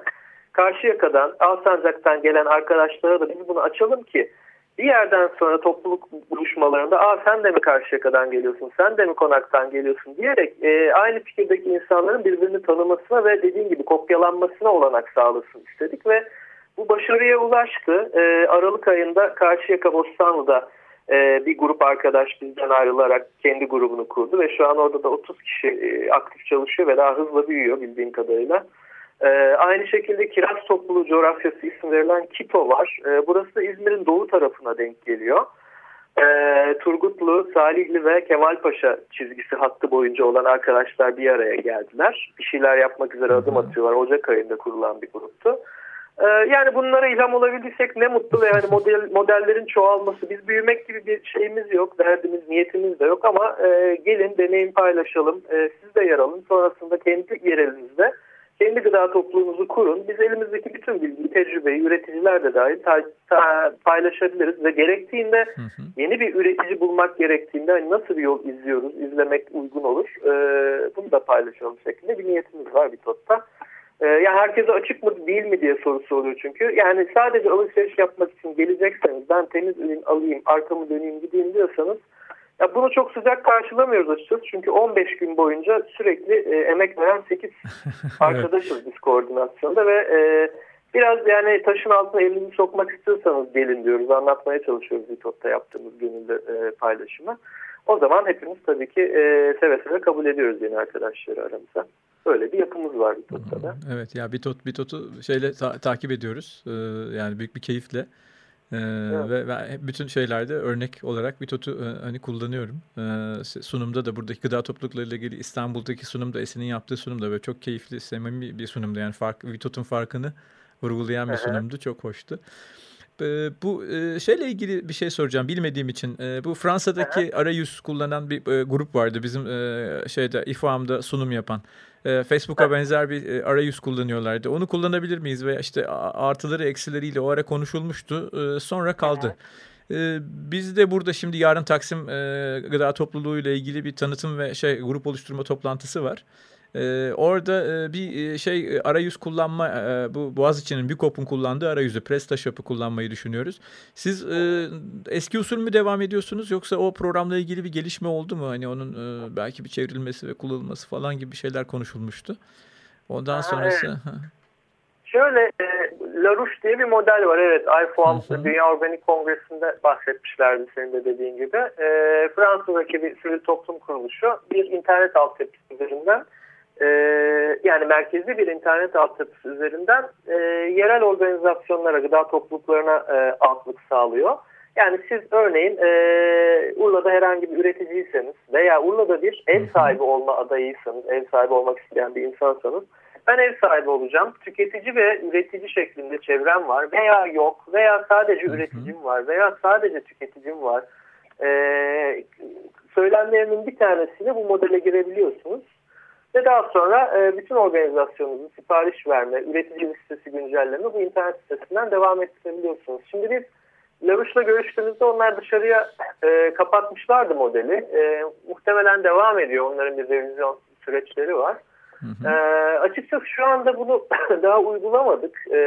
Karşıyaka'dan, 0.51 1.35
Alsancak'tan 1.39 2.21
gelen 2.21 2.45
arkadaşlara 2.45 3.19
da 3.19 3.29
biz 3.29 3.47
bunu 3.47 3.61
açalım 3.61 4.03
ki 4.03 4.31
bir 4.77 4.83
yerden 4.83 5.29
sonra 5.39 5.61
topluluk 5.61 6.07
buluşmalarında 6.31 6.99
Aa, 6.99 7.17
sen 7.25 7.43
de 7.43 7.51
mi 7.51 7.61
Karşıyaka'dan 7.61 8.31
geliyorsun, 8.31 8.71
sen 8.77 8.97
de 8.97 9.05
mi 9.05 9.13
Konak'tan 9.13 9.71
geliyorsun 9.71 10.17
diyerek 10.17 10.53
e, 10.63 10.93
aynı 10.93 11.19
fikirdeki 11.19 11.69
insanların 11.69 12.25
birbirini 12.25 12.61
tanımasına 12.61 13.25
ve 13.25 13.41
dediğim 13.41 13.69
gibi 13.69 13.83
kopyalanmasına 13.83 14.71
olanak 14.73 15.11
sağlasın 15.15 15.63
istedik 15.71 16.07
ve 16.07 16.23
bu 16.77 16.89
başarıya 16.89 17.37
ulaştı. 17.37 18.09
E, 18.13 18.47
Aralık 18.47 18.87
ayında 18.87 19.33
Karşıyaka 19.33 19.93
Bostanlı'da 19.93 20.69
e, 21.11 21.45
bir 21.45 21.57
grup 21.57 21.81
arkadaş 21.81 22.41
bizden 22.41 22.69
ayrılarak 22.69 23.27
kendi 23.39 23.65
grubunu 23.65 24.07
kurdu 24.07 24.39
ve 24.39 24.57
şu 24.57 24.67
an 24.67 24.77
orada 24.77 25.03
da 25.03 25.09
30 25.09 25.41
kişi 25.41 25.67
e, 25.67 26.11
aktif 26.11 26.45
çalışıyor 26.45 26.87
ve 26.87 26.97
daha 26.97 27.17
hızlı 27.17 27.47
büyüyor 27.47 27.81
bildiğim 27.81 28.11
kadarıyla. 28.11 28.65
E, 29.21 29.27
aynı 29.57 29.87
şekilde 29.87 30.29
Kiraz 30.29 30.65
Topluluğu 30.67 31.05
Coğrafyası 31.05 31.67
isim 31.67 31.91
verilen 31.91 32.25
KITO 32.25 32.69
var. 32.69 32.97
E, 33.05 33.27
burası 33.27 33.55
da 33.55 33.61
İzmir'in 33.61 34.05
doğu 34.05 34.27
tarafına 34.27 34.77
denk 34.77 35.05
geliyor. 35.05 35.45
E, 36.21 36.77
Turgutlu, 36.79 37.47
Salihli 37.53 38.05
ve 38.05 38.25
Kemalpaşa 38.25 38.97
çizgisi 39.11 39.55
hattı 39.55 39.91
boyunca 39.91 40.25
olan 40.25 40.45
arkadaşlar 40.45 41.17
bir 41.17 41.29
araya 41.29 41.55
geldiler. 41.55 42.33
Bir 42.39 42.43
şeyler 42.43 42.77
yapmak 42.77 43.15
üzere 43.15 43.33
adım 43.33 43.57
atıyorlar. 43.57 43.93
Ocak 43.93 44.29
ayında 44.29 44.55
kurulan 44.55 45.01
bir 45.01 45.09
gruptu. 45.13 45.59
Ee, 46.19 46.25
yani 46.27 46.75
bunlara 46.75 47.07
ilham 47.07 47.33
olabildiysek 47.33 47.95
ne 47.95 48.07
mutlu 48.07 48.41
ve 48.41 48.45
yani 48.47 48.63
model, 48.71 49.11
modellerin 49.11 49.65
çoğalması. 49.65 50.29
Biz 50.29 50.47
büyümek 50.47 50.87
gibi 50.87 51.05
bir 51.05 51.23
şeyimiz 51.23 51.73
yok, 51.73 51.99
derdimiz, 51.99 52.49
niyetimiz 52.49 52.99
de 52.99 53.05
yok 53.05 53.25
ama 53.25 53.57
e, 53.63 53.97
gelin 54.05 54.35
deneyim 54.37 54.71
paylaşalım, 54.71 55.41
e, 55.51 55.69
siz 55.81 55.95
de 55.95 56.05
yer 56.05 56.19
alın. 56.19 56.45
Sonrasında 56.49 56.97
kendi 56.97 57.39
yerelinizde 57.43 58.13
kendi 58.59 58.79
gıda 58.79 59.11
topluluğunuzu 59.11 59.67
kurun. 59.67 60.07
Biz 60.07 60.19
elimizdeki 60.19 60.73
bütün 60.73 61.01
bilgi, 61.01 61.29
tecrübeyi 61.29 61.81
üreticiler 61.81 62.43
de 62.43 62.53
dahil 62.53 62.83
ta, 62.83 63.01
ta, 63.29 63.73
paylaşabiliriz 63.85 64.63
ve 64.63 64.71
gerektiğinde 64.71 65.45
hı 65.55 65.61
hı. 65.61 65.81
yeni 65.97 66.19
bir 66.19 66.35
üretici 66.35 66.79
bulmak 66.79 67.17
gerektiğinde 67.17 67.71
hani 67.71 67.89
nasıl 67.89 68.17
bir 68.17 68.21
yol 68.21 68.45
izliyoruz, 68.45 68.95
izlemek 68.95 69.47
uygun 69.51 69.83
olur. 69.83 70.07
E, 70.25 70.31
bunu 70.95 71.11
da 71.11 71.19
paylaşalım 71.19 71.77
şeklinde 71.83 72.17
bir 72.17 72.27
niyetimiz 72.27 72.73
var 72.73 72.91
bir 72.91 72.97
totta. 72.97 73.45
Ee, 74.01 74.07
yani 74.07 74.37
herkese 74.37 74.71
açık 74.71 75.03
mı 75.03 75.27
değil 75.27 75.45
mi 75.45 75.61
diye 75.61 75.75
sorusu 75.83 76.15
oluyor 76.15 76.35
çünkü. 76.41 76.75
Yani 76.75 77.07
sadece 77.13 77.49
alışveriş 77.49 77.97
yapmak 77.97 78.31
için 78.31 78.55
gelecekseniz 78.55 79.29
ben 79.29 79.45
temiz 79.45 79.79
ürün 79.79 80.03
alayım 80.05 80.41
arkamı 80.45 80.89
döneyim 80.89 81.19
gideyim 81.21 81.53
diyorsanız 81.53 81.97
ya 82.59 82.75
bunu 82.75 82.91
çok 82.91 83.11
sıcak 83.11 83.45
karşılamıyoruz 83.45 84.09
açıkçası. 84.09 84.41
Çünkü 84.51 84.71
15 84.71 85.17
gün 85.17 85.37
boyunca 85.37 85.81
sürekli 85.97 86.33
e, 86.33 86.61
emek 86.61 86.97
veren 86.97 87.21
8 87.29 87.51
arkadaşız 88.19 88.85
biz 88.85 88.99
koordinasyonda 88.99 89.87
ve 89.87 89.95
e, 89.95 90.49
biraz 90.93 91.27
yani 91.27 91.61
taşın 91.63 91.89
altına 91.89 92.21
elini 92.21 92.51
sokmak 92.51 92.91
istiyorsanız 92.91 93.53
gelin 93.53 93.83
diyoruz. 93.83 94.11
Anlatmaya 94.11 94.61
çalışıyoruz 94.61 95.09
Vitot'ta 95.09 95.49
yaptığımız 95.49 95.97
gönüllü 95.97 96.41
e, 96.47 96.71
paylaşımı. 96.71 97.37
O 97.87 97.97
zaman 97.97 98.25
hepimiz 98.25 98.57
tabii 98.65 98.87
ki 98.87 99.01
e, 99.01 99.53
seve 99.59 99.77
seve 99.77 100.01
kabul 100.01 100.25
ediyoruz 100.25 100.61
yeni 100.61 100.77
arkadaşları 100.77 101.41
aramıza. 101.41 101.85
Böyle 102.25 102.51
bir 102.51 102.57
yapımız 102.57 102.99
var 102.99 103.17
Bitot'ta 103.17 103.61
da. 103.61 103.75
Evet 103.93 104.15
ya 104.15 104.31
Bitot 104.31 104.65
Bitot'u 104.65 105.23
şeyle 105.23 105.53
ta 105.53 105.77
takip 105.77 106.11
ediyoruz. 106.11 106.63
Ee, 106.67 106.71
yani 107.17 107.39
büyük 107.39 107.55
bir 107.55 107.61
keyifle. 107.61 108.07
Ee, 108.71 108.77
evet. 108.77 109.29
ve, 109.29 109.47
ve 109.47 109.87
bütün 109.87 110.07
şeylerde 110.07 110.53
örnek 110.53 110.99
olarak 111.03 111.41
Bitot'u 111.41 111.71
e, 111.71 112.03
hani 112.03 112.19
kullanıyorum. 112.19 112.81
Ee, 112.97 113.43
sunumda 113.43 114.05
da 114.05 114.15
buradaki 114.15 114.39
gıda 114.39 114.61
topluluklarıyla 114.61 115.17
ilgili 115.17 115.35
İstanbul'daki 115.35 116.05
sunumda 116.05 116.41
Esin'in 116.41 116.65
yaptığı 116.65 116.97
sunumda 116.97 117.29
böyle 117.29 117.41
çok 117.41 117.61
keyifli, 117.61 117.99
samimi 117.99 118.59
bir 118.59 118.67
sunumdu. 118.67 118.99
Yani 118.99 119.13
fark, 119.13 119.43
Bitot'un 119.43 119.83
farkını 119.83 120.33
vurgulayan 120.83 121.29
bir 121.29 121.37
sunumdu. 121.37 121.77
Çok 121.77 122.03
hoştu. 122.03 122.39
Ee, 123.21 123.49
bu 123.63 123.85
e, 123.85 124.19
şeyle 124.19 124.47
ilgili 124.47 124.89
bir 124.89 124.93
şey 124.93 125.09
soracağım 125.09 125.47
bilmediğim 125.47 125.89
için. 125.89 126.17
E, 126.19 126.43
bu 126.43 126.53
Fransa'daki 126.53 127.35
arayüz 127.35 127.81
kullanan 127.81 128.29
bir 128.29 128.51
e, 128.51 128.63
grup 128.63 128.95
vardı 128.95 129.23
bizim 129.23 129.45
şeyde 130.07 130.43
İFAM'da 130.45 131.01
sunum 131.01 131.31
yapan. 131.31 131.61
Facebook'a 132.03 132.71
benzer 132.71 133.09
bir 133.09 133.49
arayüz 133.49 133.79
kullanıyorlardı. 133.79 134.49
Onu 134.49 134.67
kullanabilir 134.67 135.17
miyiz? 135.17 135.45
Ve 135.45 135.59
işte 135.59 135.87
artıları 135.87 136.65
eksileriyle 136.65 137.19
o 137.19 137.29
ara 137.29 137.43
konuşulmuştu. 137.43 138.31
Sonra 138.61 138.93
kaldı. 138.93 139.35
Biz 140.21 140.77
de 140.77 140.91
burada 140.91 141.13
şimdi 141.13 141.37
yarın 141.37 141.63
Taksim 141.63 142.05
Gıda 142.69 142.93
Topluluğu 142.93 143.37
ile 143.39 143.55
ilgili 143.55 143.85
bir 143.85 143.95
tanıtım 143.95 144.37
ve 144.37 144.53
şey 144.53 144.79
grup 144.79 145.07
oluşturma 145.07 145.43
toplantısı 145.43 146.03
var. 146.03 146.25
Ee, 146.75 147.13
orada 147.13 147.83
e, 147.83 147.93
bir 147.93 148.31
e, 148.31 148.37
şey 148.37 148.77
e, 148.77 148.81
arayüz 148.81 149.17
kullanma 149.17 149.69
e, 149.69 150.13
bu 150.13 150.37
Boğaziçi'nin 150.37 150.89
BİKOP'un 150.89 151.25
kullandığı 151.25 151.69
arayüzü 151.69 152.01
PrestaShop'u 152.01 152.63
kullanmayı 152.63 153.11
düşünüyoruz. 153.11 153.59
Siz 153.95 154.31
e, 154.31 154.67
eski 155.09 155.39
usul 155.39 155.57
mü 155.57 155.73
devam 155.73 156.01
ediyorsunuz 156.01 156.51
yoksa 156.51 156.75
o 156.75 156.93
programla 156.93 157.37
ilgili 157.37 157.63
bir 157.63 157.71
gelişme 157.71 158.07
oldu 158.07 158.35
mu? 158.35 158.47
Hani 158.47 158.67
onun 158.67 158.93
e, 158.93 159.35
belki 159.35 159.63
bir 159.63 159.69
çevrilmesi 159.69 160.27
ve 160.27 160.33
kullanılması 160.33 160.89
falan 160.89 161.19
gibi 161.19 161.35
şeyler 161.35 161.67
konuşulmuştu. 161.67 162.35
Ondan 163.09 163.41
sonrası... 163.41 163.87
Evet. 163.87 164.15
Şöyle 165.05 165.39
e, 165.39 165.65
LaRouche 166.23 166.61
diye 166.63 166.79
bir 166.79 166.85
model 166.85 167.25
var. 167.25 167.37
Evet 167.37 167.65
iPhone 167.83 168.43
Dünya 168.43 168.69
Organik 168.69 169.07
Kongresi'nde 169.07 169.77
bahsetmişlerdi 169.83 170.65
senin 170.75 170.93
de 170.93 171.05
dediğin 171.05 171.37
gibi. 171.37 171.57
E, 171.57 171.87
Fransa'daki 172.35 173.03
bir 173.03 173.21
sivil 173.21 173.39
toplum 173.39 173.79
kuruluşu 173.79 174.27
bir 174.51 174.65
internet 174.65 175.15
altyapısı 175.15 175.73
üzerinden 175.73 176.25
e, 176.81 176.85
yani 177.63 177.85
merkezli 177.85 178.37
bir 178.37 178.47
internet 178.47 178.95
altyapısı 178.95 179.49
üzerinden 179.49 180.05
e, 180.27 180.35
yerel 180.71 181.03
organizasyonlara, 181.03 181.99
gıda 181.99 182.27
topluluklarına 182.27 183.05
e, 183.09 183.37
altlık 183.39 183.77
sağlıyor. 183.89 184.37
Yani 184.75 184.99
siz 185.09 185.21
örneğin 185.31 185.77
e, 185.77 185.89
Urla'da 186.75 187.09
herhangi 187.09 187.51
bir 187.51 187.57
üreticiyseniz 187.57 188.35
veya 188.53 188.81
Urla'da 188.81 189.21
bir 189.21 189.43
ev 189.47 189.65
sahibi 189.73 190.03
olma 190.03 190.37
adayıysanız, 190.37 191.09
ev 191.09 191.25
sahibi 191.31 191.53
olmak 191.53 191.79
isteyen 191.79 192.15
bir 192.15 192.21
insansanız 192.21 192.83
ben 193.29 193.37
ev 193.37 193.53
sahibi 193.61 193.89
olacağım. 193.89 194.33
Tüketici 194.45 194.95
ve 194.95 195.21
üretici 195.21 195.69
şeklinde 195.69 196.17
çevrem 196.17 196.67
var 196.67 196.91
veya 196.91 197.25
yok 197.25 197.73
veya 197.73 198.05
sadece 198.09 198.45
üreticim 198.45 199.03
var 199.03 199.27
veya 199.27 199.57
sadece 199.61 200.01
tüketicim 200.01 200.61
var. 200.61 200.83
Ee, 201.41 202.23
söylemlerinin 202.95 203.67
bir 203.67 203.75
tanesiyle 203.75 204.35
bu 204.35 204.43
modele 204.45 204.79
girebiliyorsunuz. 204.79 205.63
Ve 206.35 206.45
daha 206.45 206.69
sonra 206.73 207.17
e, 207.17 207.37
bütün 207.37 207.55
organizasyonunuzun 207.55 208.51
sipariş 208.55 209.07
verme, 209.07 209.41
üretici 209.41 209.89
listesi 209.89 210.31
güncelleme 210.31 210.93
bu 210.93 211.01
internet 211.01 211.35
sitesinden 211.41 211.91
devam 211.91 212.23
ettirebiliyorsunuz. 212.23 213.01
Şimdi 213.11 213.29
biz 213.29 213.43
Lavuş'la 214.09 214.41
görüştüğümüzde 214.41 215.05
onlar 215.05 215.37
dışarıya 215.37 215.89
e, 216.23 216.53
kapatmışlardı 216.53 217.35
modeli. 217.35 217.73
E, 217.73 218.23
muhtemelen 218.49 219.03
devam 219.03 219.39
ediyor. 219.39 219.65
Onların 219.65 219.97
bir 219.97 220.09
revizyon 220.09 220.59
süreçleri 220.85 221.37
var. 221.37 221.57
Hı 221.99 222.05
hı. 222.05 222.29
E, 222.29 222.33
açıkçası 222.79 223.25
şu 223.25 223.45
anda 223.45 223.77
bunu 223.77 224.07
daha 224.43 224.59
uygulamadık. 224.59 225.47
E, 225.51 225.59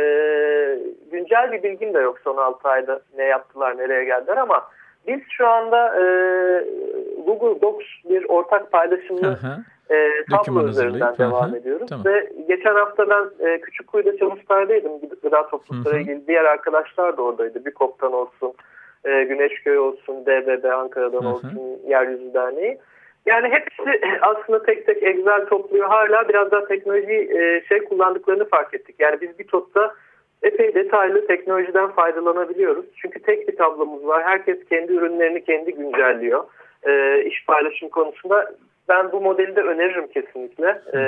güncel 1.12 1.52
bir 1.52 1.62
bilgim 1.62 1.94
de 1.94 1.98
yok 1.98 2.18
son 2.24 2.36
6 2.36 2.68
ayda 2.68 3.00
ne 3.16 3.24
yaptılar, 3.24 3.78
nereye 3.78 4.04
geldiler 4.04 4.36
ama 4.36 4.68
biz 5.06 5.20
şu 5.30 5.48
anda 5.48 5.96
e, 5.96 6.04
Google 7.26 7.60
Docs 7.60 7.86
bir 8.04 8.24
ortak 8.28 8.72
paylaşımlı 8.72 9.26
hı 9.26 9.46
hı 9.46 9.56
e, 9.92 10.24
tablo 10.30 10.68
üzerinden 10.68 11.18
devam 11.18 11.34
Aha, 11.34 11.56
ediyoruz. 11.56 11.86
Tamam. 11.88 12.04
Ve 12.04 12.32
geçen 12.48 12.74
hafta 12.74 13.08
ben 13.10 13.46
e, 13.46 13.60
Küçükkuyu'da 13.60 14.16
Çalıştay'daydım. 14.16 14.92
Gıda 15.22 15.48
toplulukları 15.48 16.00
ilgili 16.00 16.26
diğer 16.26 16.44
arkadaşlar 16.44 17.16
da 17.16 17.22
oradaydı. 17.22 17.64
BİKOP'tan 17.64 18.12
olsun, 18.12 18.52
e, 19.04 19.24
Güneşköy 19.24 19.78
olsun, 19.78 20.26
DBB 20.26 20.64
Ankara'dan 20.64 21.24
Aha. 21.24 21.34
olsun, 21.34 21.80
Yeryüzü 21.86 22.34
Derneği. 22.34 22.78
Yani 23.26 23.48
hepsi 23.48 24.00
aslında 24.22 24.62
tek 24.62 24.86
tek 24.86 25.02
Excel 25.02 25.46
topluyor. 25.46 25.88
Hala 25.88 26.28
biraz 26.28 26.50
daha 26.50 26.64
teknoloji 26.64 27.28
e, 27.38 27.64
şey 27.68 27.84
kullandıklarını 27.84 28.48
fark 28.48 28.74
ettik. 28.74 28.96
Yani 28.98 29.20
biz 29.20 29.38
bir 29.38 29.46
totta 29.46 29.94
epey 30.42 30.74
detaylı 30.74 31.26
teknolojiden 31.26 31.90
faydalanabiliyoruz. 31.90 32.86
Çünkü 32.96 33.22
tek 33.22 33.48
bir 33.48 33.56
tablomuz 33.56 34.06
var. 34.06 34.22
Herkes 34.24 34.68
kendi 34.68 34.92
ürünlerini 34.92 35.44
kendi 35.44 35.74
güncelliyor. 35.74 36.44
E, 36.82 37.22
iş 37.24 37.46
paylaşım 37.46 37.88
konusunda 37.88 38.52
ben 38.88 39.12
bu 39.12 39.20
modeli 39.20 39.56
de 39.56 39.60
öneririm 39.60 40.06
kesinlikle. 40.06 40.82
Ee, 40.92 40.98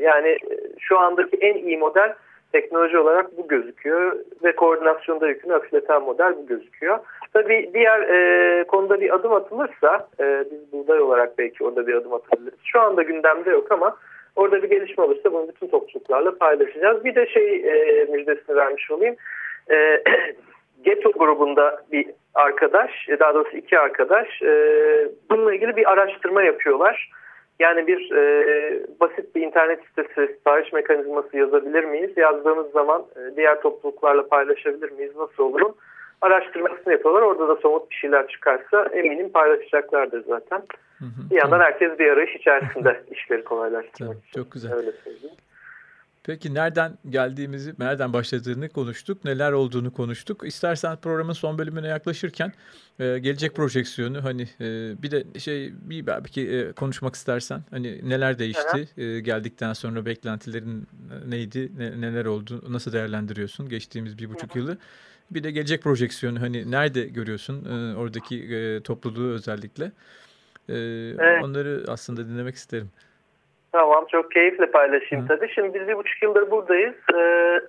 yani 0.00 0.38
şu 0.80 0.98
andaki 0.98 1.36
en 1.36 1.54
iyi 1.54 1.78
model 1.78 2.14
teknoloji 2.52 2.98
olarak 2.98 3.36
bu 3.38 3.48
gözüküyor 3.48 4.16
ve 4.44 4.56
koordinasyonda 4.56 5.28
yükünü 5.28 5.52
hafifleten 5.52 6.02
model 6.02 6.36
bu 6.36 6.46
gözüküyor. 6.46 6.98
Tabii 7.32 7.70
diğer 7.74 8.00
e, 8.00 8.64
konuda 8.64 9.00
bir 9.00 9.14
adım 9.14 9.32
atılırsa 9.32 10.08
e, 10.20 10.44
biz 10.50 10.72
buğday 10.72 11.00
olarak 11.00 11.38
belki 11.38 11.64
orada 11.64 11.86
bir 11.86 11.94
adım 11.94 12.14
atabiliriz. 12.14 12.58
Şu 12.64 12.80
anda 12.80 13.02
gündemde 13.02 13.50
yok 13.50 13.72
ama 13.72 13.96
orada 14.36 14.62
bir 14.62 14.70
gelişme 14.70 15.04
olursa 15.04 15.32
bunu 15.32 15.48
bütün 15.48 15.66
topluluklarla 15.66 16.38
paylaşacağız. 16.38 17.04
Bir 17.04 17.14
de 17.14 17.26
şey 17.26 17.56
e, 17.56 18.04
müjdesini 18.04 18.56
vermiş 18.56 18.90
olayım. 18.90 19.16
E, 19.70 20.02
Geto 20.84 21.12
grubunda 21.12 21.82
bir 21.92 22.06
arkadaş, 22.34 22.90
e, 23.08 23.18
daha 23.18 23.34
doğrusu 23.34 23.56
iki 23.56 23.78
arkadaş 23.78 24.42
e, 24.42 24.52
bununla 25.30 25.54
ilgili 25.54 25.76
bir 25.76 25.92
araştırma 25.92 26.42
yapıyorlar. 26.42 27.10
Yani 27.58 27.86
bir 27.86 28.12
e, 28.12 28.24
basit 29.00 29.34
bir 29.34 29.42
internet 29.42 29.80
sitesi 29.84 30.34
sipariş 30.34 30.72
mekanizması 30.72 31.36
yazabilir 31.36 31.84
miyiz? 31.84 32.10
Yazdığımız 32.16 32.70
zaman 32.70 33.04
e, 33.16 33.36
diğer 33.36 33.60
topluluklarla 33.60 34.28
paylaşabilir 34.28 34.90
miyiz? 34.90 35.16
Nasıl 35.16 35.42
olurum? 35.42 35.74
Araştırmasını 36.20 36.92
yapıyorlar. 36.92 37.22
Orada 37.22 37.48
da 37.48 37.56
somut 37.56 37.90
bir 37.90 37.96
şeyler 37.96 38.28
çıkarsa 38.28 38.88
eminim 38.92 39.32
paylaşacaklardır 39.32 40.24
zaten. 40.24 40.62
Hı 40.98 41.04
hı, 41.04 41.30
bir 41.30 41.34
yandan 41.34 41.50
tamam. 41.50 41.66
herkes 41.66 41.98
bir 41.98 42.10
arayış 42.10 42.36
içerisinde 42.36 43.00
işleri 43.10 43.44
kolaylaştırmak 43.44 44.16
için. 44.16 44.42
Çok 44.42 44.52
güzel. 44.52 44.72
Öyle 44.72 44.92
söyleyeyim. 44.92 45.36
Peki 46.24 46.54
nereden 46.54 46.98
geldiğimizi, 47.10 47.74
nereden 47.78 48.12
başladığını 48.12 48.68
konuştuk, 48.68 49.24
neler 49.24 49.52
olduğunu 49.52 49.92
konuştuk. 49.92 50.42
İstersen 50.46 50.96
programın 50.96 51.32
son 51.32 51.58
bölümüne 51.58 51.88
yaklaşırken 51.88 52.52
e, 52.98 53.18
gelecek 53.18 53.56
projeksiyonu 53.56 54.24
hani 54.24 54.48
e, 54.60 55.02
bir 55.02 55.10
de 55.10 55.40
şey 55.40 55.72
bir 55.82 56.06
belki 56.06 56.48
e, 56.48 56.72
konuşmak 56.72 57.14
istersen 57.14 57.64
hani 57.70 58.08
neler 58.08 58.38
değişti 58.38 58.88
e, 58.96 59.20
geldikten 59.20 59.72
sonra 59.72 60.06
beklentilerin 60.06 60.88
neydi, 61.26 61.72
ne, 61.78 62.00
neler 62.00 62.24
oldu, 62.24 62.64
nasıl 62.68 62.92
değerlendiriyorsun 62.92 63.68
geçtiğimiz 63.68 64.18
bir 64.18 64.30
buçuk 64.30 64.56
yılı. 64.56 64.78
Bir 65.30 65.42
de 65.42 65.50
gelecek 65.50 65.82
projeksiyonu 65.82 66.40
hani 66.40 66.70
nerede 66.70 67.04
görüyorsun 67.04 67.64
e, 67.64 67.96
oradaki 67.96 68.42
e, 68.42 68.80
topluluğu 68.80 69.28
özellikle. 69.32 69.84
E, 70.68 70.74
evet. 71.18 71.44
Onları 71.44 71.84
aslında 71.88 72.28
dinlemek 72.28 72.54
isterim. 72.54 72.90
Tamam 73.74 74.04
çok 74.10 74.30
keyifle 74.30 74.66
paylaşayım 74.66 75.24
Hı. 75.24 75.28
tabii. 75.28 75.48
Şimdi 75.54 75.80
biz 75.80 75.88
bir 75.88 75.96
buçuk 75.96 76.22
yıldır 76.22 76.50
buradayız. 76.50 76.94
Ee, 77.14 77.60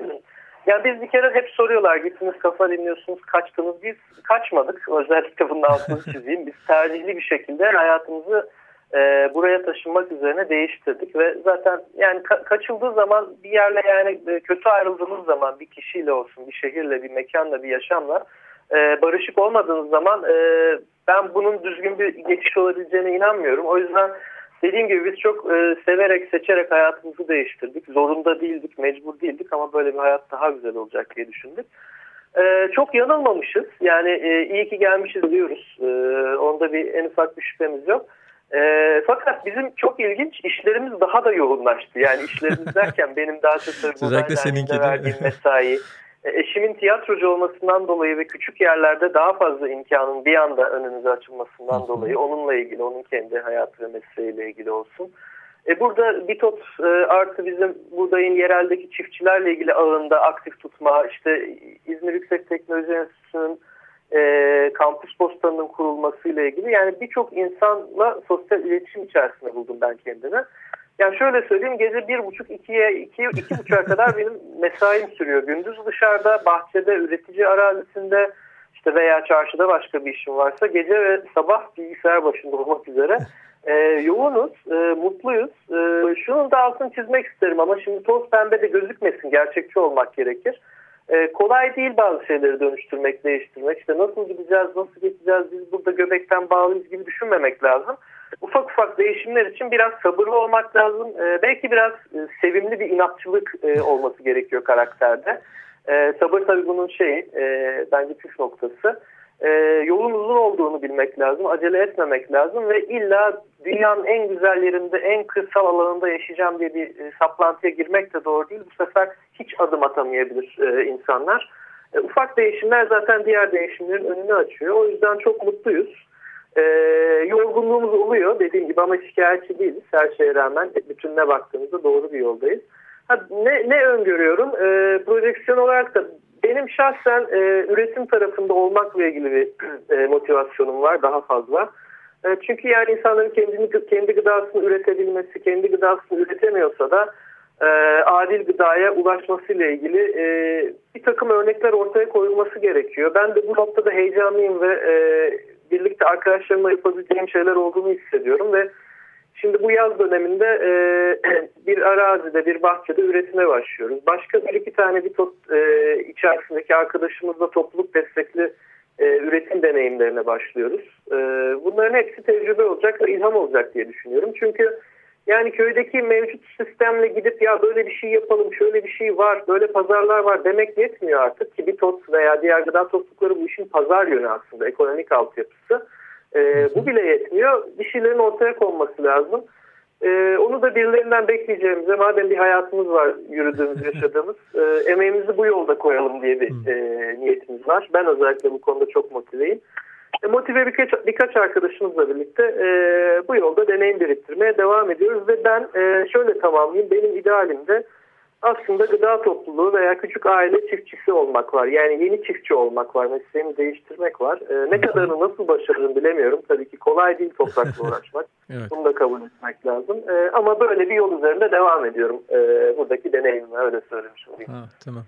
yani 0.67 0.83
biz 0.83 1.01
bir 1.01 1.07
kere 1.07 1.35
hep 1.35 1.49
soruyorlar 1.49 1.95
gittiniz 1.97 2.39
kafa 2.39 2.69
dinliyorsunuz 2.69 3.21
kaçtınız. 3.21 3.75
Biz 3.83 3.95
kaçmadık. 4.23 4.89
Özellikle 4.89 5.49
bunun 5.49 5.63
altını 5.63 6.03
çizeyim. 6.13 6.47
Biz 6.47 6.53
tercihli 6.67 7.17
bir 7.17 7.21
şekilde 7.21 7.65
hayatımızı 7.71 8.49
e, 8.93 9.29
buraya 9.33 9.65
taşınmak 9.65 10.11
üzerine 10.11 10.49
değiştirdik 10.49 11.15
ve 11.15 11.35
zaten 11.45 11.81
yani 11.97 12.23
ka 12.23 12.43
kaçıldığı 12.43 12.93
zaman 12.93 13.27
bir 13.43 13.51
yerle 13.51 13.81
yani 13.87 14.19
e, 14.27 14.39
kötü 14.39 14.69
ayrıldığınız 14.69 15.25
zaman 15.25 15.59
bir 15.59 15.65
kişiyle 15.65 16.11
olsun 16.11 16.47
bir 16.47 16.53
şehirle 16.53 17.03
bir 17.03 17.11
mekanla 17.11 17.63
bir 17.63 17.69
yaşamla 17.69 18.23
e, 18.71 19.01
barışık 19.01 19.37
olmadığınız 19.37 19.89
zaman 19.89 20.23
e, 20.23 20.35
ben 21.07 21.33
bunun 21.33 21.63
düzgün 21.63 21.99
bir 21.99 22.15
geçiş 22.15 22.57
olabileceğine 22.57 23.15
inanmıyorum. 23.15 23.65
O 23.65 23.77
yüzden 23.77 24.11
Dediğim 24.65 24.87
gibi 24.87 25.05
biz 25.05 25.19
çok 25.19 25.51
e, 25.51 25.75
severek 25.85 26.29
seçerek 26.29 26.71
hayatımızı 26.71 27.27
değiştirdik. 27.27 27.85
Zorunda 27.87 28.41
değildik, 28.41 28.77
mecbur 28.77 29.19
değildik 29.19 29.53
ama 29.53 29.73
böyle 29.73 29.93
bir 29.93 29.99
hayat 29.99 30.31
daha 30.31 30.49
güzel 30.49 30.75
olacak 30.75 31.15
diye 31.15 31.27
düşündük. 31.27 31.65
E, 32.37 32.69
çok 32.75 32.95
yanılmamışız. 32.95 33.65
Yani 33.81 34.09
e, 34.09 34.45
iyi 34.45 34.69
ki 34.69 34.77
gelmişiz 34.79 35.31
diyoruz. 35.31 35.77
E, 35.81 35.85
onda 36.37 36.73
bir 36.73 36.93
en 36.93 37.05
ufak 37.05 37.37
bir 37.37 37.41
şüphemiz 37.41 37.87
yok. 37.87 38.05
E, 38.55 39.01
fakat 39.07 39.45
bizim 39.45 39.71
çok 39.75 39.99
ilginç 39.99 40.39
işlerimiz 40.43 41.01
daha 41.01 41.25
da 41.25 41.33
yoğunlaştı. 41.33 41.99
Yani 41.99 42.23
işlerimiz 42.23 42.75
derken 42.75 43.15
benim 43.15 43.41
daha 43.41 43.57
çok 43.57 43.73
Özellikle 44.01 44.35
seninki 44.35 44.79
verdiğim 44.79 45.17
mesai, 45.21 45.79
eşimin 46.25 46.73
tiyatrocu 46.73 47.29
olmasından 47.29 47.87
dolayı 47.87 48.17
ve 48.17 48.27
küçük 48.27 48.61
yerlerde 48.61 49.13
daha 49.13 49.33
fazla 49.33 49.69
imkanın 49.69 50.25
bir 50.25 50.35
anda 50.35 50.69
önümüze 50.69 51.09
açılmasından 51.09 51.81
Hı. 51.81 51.87
dolayı 51.87 52.19
onunla 52.19 52.55
ilgili, 52.55 52.83
onun 52.83 53.03
kendi 53.03 53.39
hayatı 53.39 53.83
ve 53.83 53.87
mesleğiyle 53.87 54.49
ilgili 54.49 54.71
olsun. 54.71 55.11
E 55.67 55.79
burada 55.79 56.27
BİTOT 56.27 56.59
e, 56.79 56.87
artı 56.87 57.45
bizim 57.45 57.75
buradayın 57.91 58.35
yereldeki 58.35 58.89
çiftçilerle 58.89 59.53
ilgili 59.53 59.73
ağında 59.73 60.21
aktif 60.21 60.59
tutma, 60.59 61.05
işte 61.11 61.57
İzmir 61.87 62.13
Yüksek 62.13 62.49
Teknoloji 62.49 62.91
Enstitüsü'nün 62.93 63.59
e, 64.11 64.71
kampüs 64.73 65.17
postanının 65.17 65.67
kurulmasıyla 65.67 66.43
ilgili 66.43 66.71
yani 66.71 66.95
birçok 67.01 67.33
insanla 67.33 68.21
sosyal 68.27 68.65
iletişim 68.65 69.03
içerisinde 69.03 69.55
buldum 69.55 69.77
ben 69.81 69.97
kendimi. 69.97 70.43
Yani 70.99 71.17
şöyle 71.17 71.41
söyleyeyim 71.41 71.77
gece 71.77 72.07
bir 72.07 72.25
buçuk 72.25 72.51
ikiye 72.51 72.93
iki, 72.93 73.23
iki 73.23 73.57
buçuğa 73.57 73.83
kadar 73.83 74.17
benim 74.17 74.33
mesaim 74.59 75.09
sürüyor. 75.09 75.43
Gündüz 75.43 75.85
dışarıda 75.85 76.41
bahçede 76.45 76.95
üretici 76.95 77.47
arazisinde 77.47 78.31
işte 78.73 78.95
veya 78.95 79.25
çarşıda 79.25 79.67
başka 79.67 80.05
bir 80.05 80.13
işim 80.13 80.37
varsa 80.37 80.67
gece 80.67 81.01
ve 81.01 81.21
sabah 81.35 81.77
bilgisayar 81.77 82.23
başında 82.23 82.55
olmak 82.55 82.87
üzere 82.87 83.17
e, 83.63 83.73
yoğunuz, 84.03 84.51
e, 84.71 84.75
mutluyuz. 84.75 85.51
E, 85.69 86.15
şunun 86.15 86.51
da 86.51 86.57
altını 86.57 86.93
çizmek 86.93 87.25
isterim 87.25 87.59
ama 87.59 87.79
şimdi 87.79 88.03
toz 88.03 88.29
pembe 88.29 88.61
de 88.61 88.67
gözükmesin 88.67 89.29
gerçekçi 89.29 89.79
olmak 89.79 90.13
gerekir. 90.13 90.61
E, 91.09 91.31
kolay 91.31 91.75
değil 91.75 91.97
bazı 91.97 92.25
şeyleri 92.25 92.59
dönüştürmek, 92.59 93.23
değiştirmek. 93.23 93.79
İşte 93.79 93.97
nasıl 93.97 94.27
gideceğiz, 94.27 94.67
nasıl 94.75 95.01
geçeceğiz, 95.01 95.51
biz 95.51 95.71
burada 95.71 95.91
göbekten 95.91 96.49
bağlıyız 96.49 96.89
gibi 96.89 97.05
düşünmemek 97.05 97.63
lazım 97.63 97.95
ufak 98.41 98.71
ufak 98.71 98.97
değişimler 98.97 99.45
için 99.45 99.71
biraz 99.71 99.91
sabırlı 100.03 100.39
olmak 100.39 100.75
lazım. 100.75 101.07
E, 101.07 101.41
belki 101.41 101.71
biraz 101.71 101.91
e, 101.91 102.19
sevimli 102.41 102.79
bir 102.79 102.89
inatçılık 102.89 103.55
e, 103.63 103.81
olması 103.81 104.23
gerekiyor 104.23 104.63
karakterde. 104.63 105.41
E, 105.87 106.13
sabır 106.19 106.41
tabii 106.41 106.67
bunun 106.67 106.87
şeyi 106.87 107.29
e, 107.35 107.85
bence 107.91 108.13
püf 108.13 108.39
noktası. 108.39 109.01
E, 109.39 109.49
yolun 109.85 110.11
uzun 110.11 110.35
olduğunu 110.35 110.81
bilmek 110.81 111.19
lazım, 111.19 111.45
acele 111.45 111.81
etmemek 111.81 112.31
lazım 112.31 112.69
ve 112.69 112.85
illa 112.85 113.41
dünyanın 113.65 114.05
en 114.05 114.27
güzel 114.27 114.63
yerinde, 114.63 114.97
en 114.97 115.23
kırsal 115.23 115.65
alanında 115.65 116.09
yaşayacağım 116.09 116.59
diye 116.59 116.73
bir 116.73 116.87
e, 116.87 117.11
saplantıya 117.19 117.73
girmek 117.73 118.13
de 118.13 118.25
doğru 118.25 118.49
değil. 118.49 118.61
Bu 118.65 118.85
sefer 118.85 119.09
hiç 119.33 119.55
adım 119.59 119.83
atamayabilir 119.83 120.57
e, 120.59 120.85
insanlar. 120.85 121.49
E, 121.93 121.99
ufak 121.99 122.37
değişimler 122.37 122.85
zaten 122.85 123.25
diğer 123.25 123.51
değişimlerin 123.51 124.05
önünü 124.05 124.33
açıyor. 124.33 124.75
O 124.75 124.85
yüzden 124.85 125.17
çok 125.17 125.43
mutluyuz. 125.43 126.05
E, 126.55 126.61
yorgunluğumuz 127.27 127.93
oluyor 127.93 128.39
dediğim 128.39 128.67
gibi 128.67 128.81
ama 128.81 128.97
şikayetçi 128.97 129.59
değiliz 129.59 129.83
her 129.91 130.11
şeye 130.17 130.35
rağmen 130.35 130.69
bütününe 130.89 131.27
baktığımızda 131.27 131.83
doğru 131.83 132.13
bir 132.13 132.19
yoldayız. 132.19 132.61
Ha, 133.07 133.19
ne, 133.31 133.69
ne 133.69 133.85
öngörüyorum? 133.85 134.49
E, 134.49 134.99
projeksiyon 135.03 135.57
olarak 135.57 135.95
da 135.95 136.05
benim 136.43 136.69
şahsen 136.69 137.25
e, 137.31 137.65
üretim 137.69 138.05
tarafında 138.05 138.53
olmakla 138.53 139.05
ilgili 139.05 139.31
bir 139.31 139.47
e, 139.97 140.07
motivasyonum 140.07 140.81
var 140.81 141.01
daha 141.01 141.21
fazla. 141.21 141.69
E, 142.25 142.35
çünkü 142.47 142.67
yani 142.67 142.91
insanların 142.91 143.29
kendini 143.29 143.69
kendi 143.89 144.13
gıdasını 144.13 144.63
üretebilmesi, 144.63 145.43
kendi 145.43 145.71
gıdasını 145.71 146.19
üretemiyorsa 146.19 146.91
da 146.91 147.13
e, 147.61 147.65
adil 148.05 148.45
gıdaya 148.45 148.93
ulaşmasıyla 148.93 149.65
ilgili 149.65 150.13
e, 150.17 150.25
bir 150.95 151.03
takım 151.03 151.29
örnekler 151.29 151.73
ortaya 151.73 152.09
koyulması 152.09 152.59
gerekiyor. 152.59 153.11
Ben 153.15 153.35
de 153.35 153.47
bu 153.47 153.53
noktada 153.53 153.91
heyecanlıyım 153.91 154.61
ve 154.61 154.73
e, 154.73 154.93
birlikte 155.71 156.05
arkadaşlarımla 156.05 156.71
yapabileceğim 156.71 157.29
şeyler 157.29 157.55
olduğunu 157.55 157.89
hissediyorum 157.89 158.53
ve 158.53 158.69
Şimdi 159.41 159.63
bu 159.63 159.71
yaz 159.71 159.99
döneminde 159.99 160.45
e, 160.45 160.69
bir 161.67 161.81
arazide, 161.81 162.45
bir 162.45 162.61
bahçede 162.61 163.01
üretime 163.01 163.47
başlıyoruz. 163.47 163.99
Başka 164.07 164.45
bir 164.45 164.53
iki 164.53 164.71
tane 164.71 165.03
bir 165.03 165.13
tot, 165.13 165.33
e, 165.51 165.99
içerisindeki 165.99 166.75
arkadaşımızla 166.75 167.49
topluluk 167.49 167.95
destekli 167.95 168.53
e, 168.99 169.17
üretim 169.17 169.61
deneyimlerine 169.61 170.25
başlıyoruz. 170.25 170.81
E, 171.11 171.15
bunların 171.63 171.97
hepsi 171.97 172.23
tecrübe 172.23 172.63
olacak 172.63 173.01
ve 173.01 173.11
ilham 173.11 173.35
olacak 173.35 173.75
diye 173.75 173.89
düşünüyorum. 173.89 174.31
Çünkü 174.39 174.79
yani 175.27 175.51
köydeki 175.51 176.01
mevcut 176.01 176.41
sistemle 176.57 177.07
gidip 177.07 177.41
ya 177.41 177.61
böyle 177.61 177.85
bir 177.85 177.91
şey 177.91 178.09
yapalım, 178.09 178.53
şöyle 178.53 178.83
bir 178.83 178.89
şey 178.89 179.17
var, 179.17 179.43
böyle 179.47 179.67
pazarlar 179.67 180.19
var 180.19 180.43
demek 180.43 180.77
yetmiyor 180.77 181.21
artık 181.21 181.55
ki 181.55 181.75
tot 181.75 182.13
veya 182.13 182.41
diğer 182.41 182.61
gıda 182.61 182.87
toplulukları 182.87 183.35
bu 183.35 183.45
işin 183.45 183.65
pazar 183.65 184.07
yönü 184.07 184.29
aslında, 184.29 184.67
ekonomik 184.67 185.11
altyapısı. 185.11 185.87
E, 186.35 186.69
bu 186.75 186.87
bile 186.87 187.01
yetmiyor. 187.01 187.63
Bir 187.79 187.85
şeylerin 187.85 188.19
ortaya 188.19 188.55
konması 188.55 189.03
lazım. 189.03 189.43
E, 190.01 190.37
onu 190.37 190.61
da 190.61 190.75
birilerinden 190.75 191.27
bekleyeceğimize 191.27 191.95
madem 191.95 192.29
bir 192.29 192.37
hayatımız 192.37 192.89
var 192.89 193.15
yürüdüğümüz, 193.29 193.85
yaşadığımız 193.95 194.35
e, 194.55 194.91
emeğimizi 194.91 195.37
bu 195.37 195.45
yolda 195.45 195.77
koyalım 195.77 196.21
diye 196.21 196.41
bir 196.41 196.67
e, 196.67 196.75
niyetimiz 197.19 197.67
var. 197.67 197.89
Ben 197.93 198.05
özellikle 198.05 198.51
bu 198.51 198.61
konuda 198.61 198.85
çok 198.85 199.11
motiveyim. 199.11 199.61
E, 200.23 200.27
motive 200.27 200.65
birkaç, 200.67 201.05
birkaç 201.07 201.35
arkadaşımızla 201.37 202.09
birlikte 202.09 202.43
e, 202.43 202.67
bu 203.27 203.35
yolda 203.35 203.67
deneyim 203.67 203.99
biriktirmeye 203.99 204.57
devam 204.57 204.91
ediyoruz 204.91 205.27
ve 205.27 205.43
ben 205.43 205.67
e, 205.75 206.07
şöyle 206.09 206.39
tamamlayayım. 206.39 206.91
Benim 206.91 207.17
idealim 207.17 207.67
de 207.67 207.83
aslında 208.45 208.85
gıda 208.85 209.21
topluluğu 209.21 209.73
veya 209.73 209.97
küçük 209.97 210.25
aile 210.25 210.67
çiftçisi 210.67 211.11
olmak 211.11 211.53
var. 211.53 211.67
Yani 211.67 212.03
yeni 212.03 212.23
çiftçi 212.23 212.53
olmak 212.53 212.95
var, 212.95 213.05
mesleğimi 213.05 213.57
değiştirmek 213.57 214.21
var. 214.21 214.39
Ee, 214.49 214.71
ne 214.71 214.81
kadarını 214.81 215.19
nasıl 215.19 215.47
başarırım 215.47 215.95
bilemiyorum. 215.95 216.39
Tabii 216.47 216.69
ki 216.69 216.77
kolay 216.77 217.19
değil 217.19 217.33
toprakla 217.37 217.83
uğraşmak. 217.87 218.25
evet. 218.49 218.71
Bunu 218.71 218.85
da 218.85 218.93
kabul 218.93 219.21
etmek 219.21 219.65
lazım. 219.65 219.97
Ee, 220.09 220.29
ama 220.33 220.59
böyle 220.59 220.89
bir 220.89 220.95
yol 220.95 221.17
üzerinde 221.17 221.51
devam 221.51 221.85
ediyorum. 221.85 222.21
Ee, 222.29 222.37
buradaki 222.77 223.13
deneyimimi 223.13 223.57
öyle 223.57 223.81
söylemiş 223.89 224.27
olayım. 224.27 224.51
Ha, 224.51 224.63
tamam. 224.85 225.03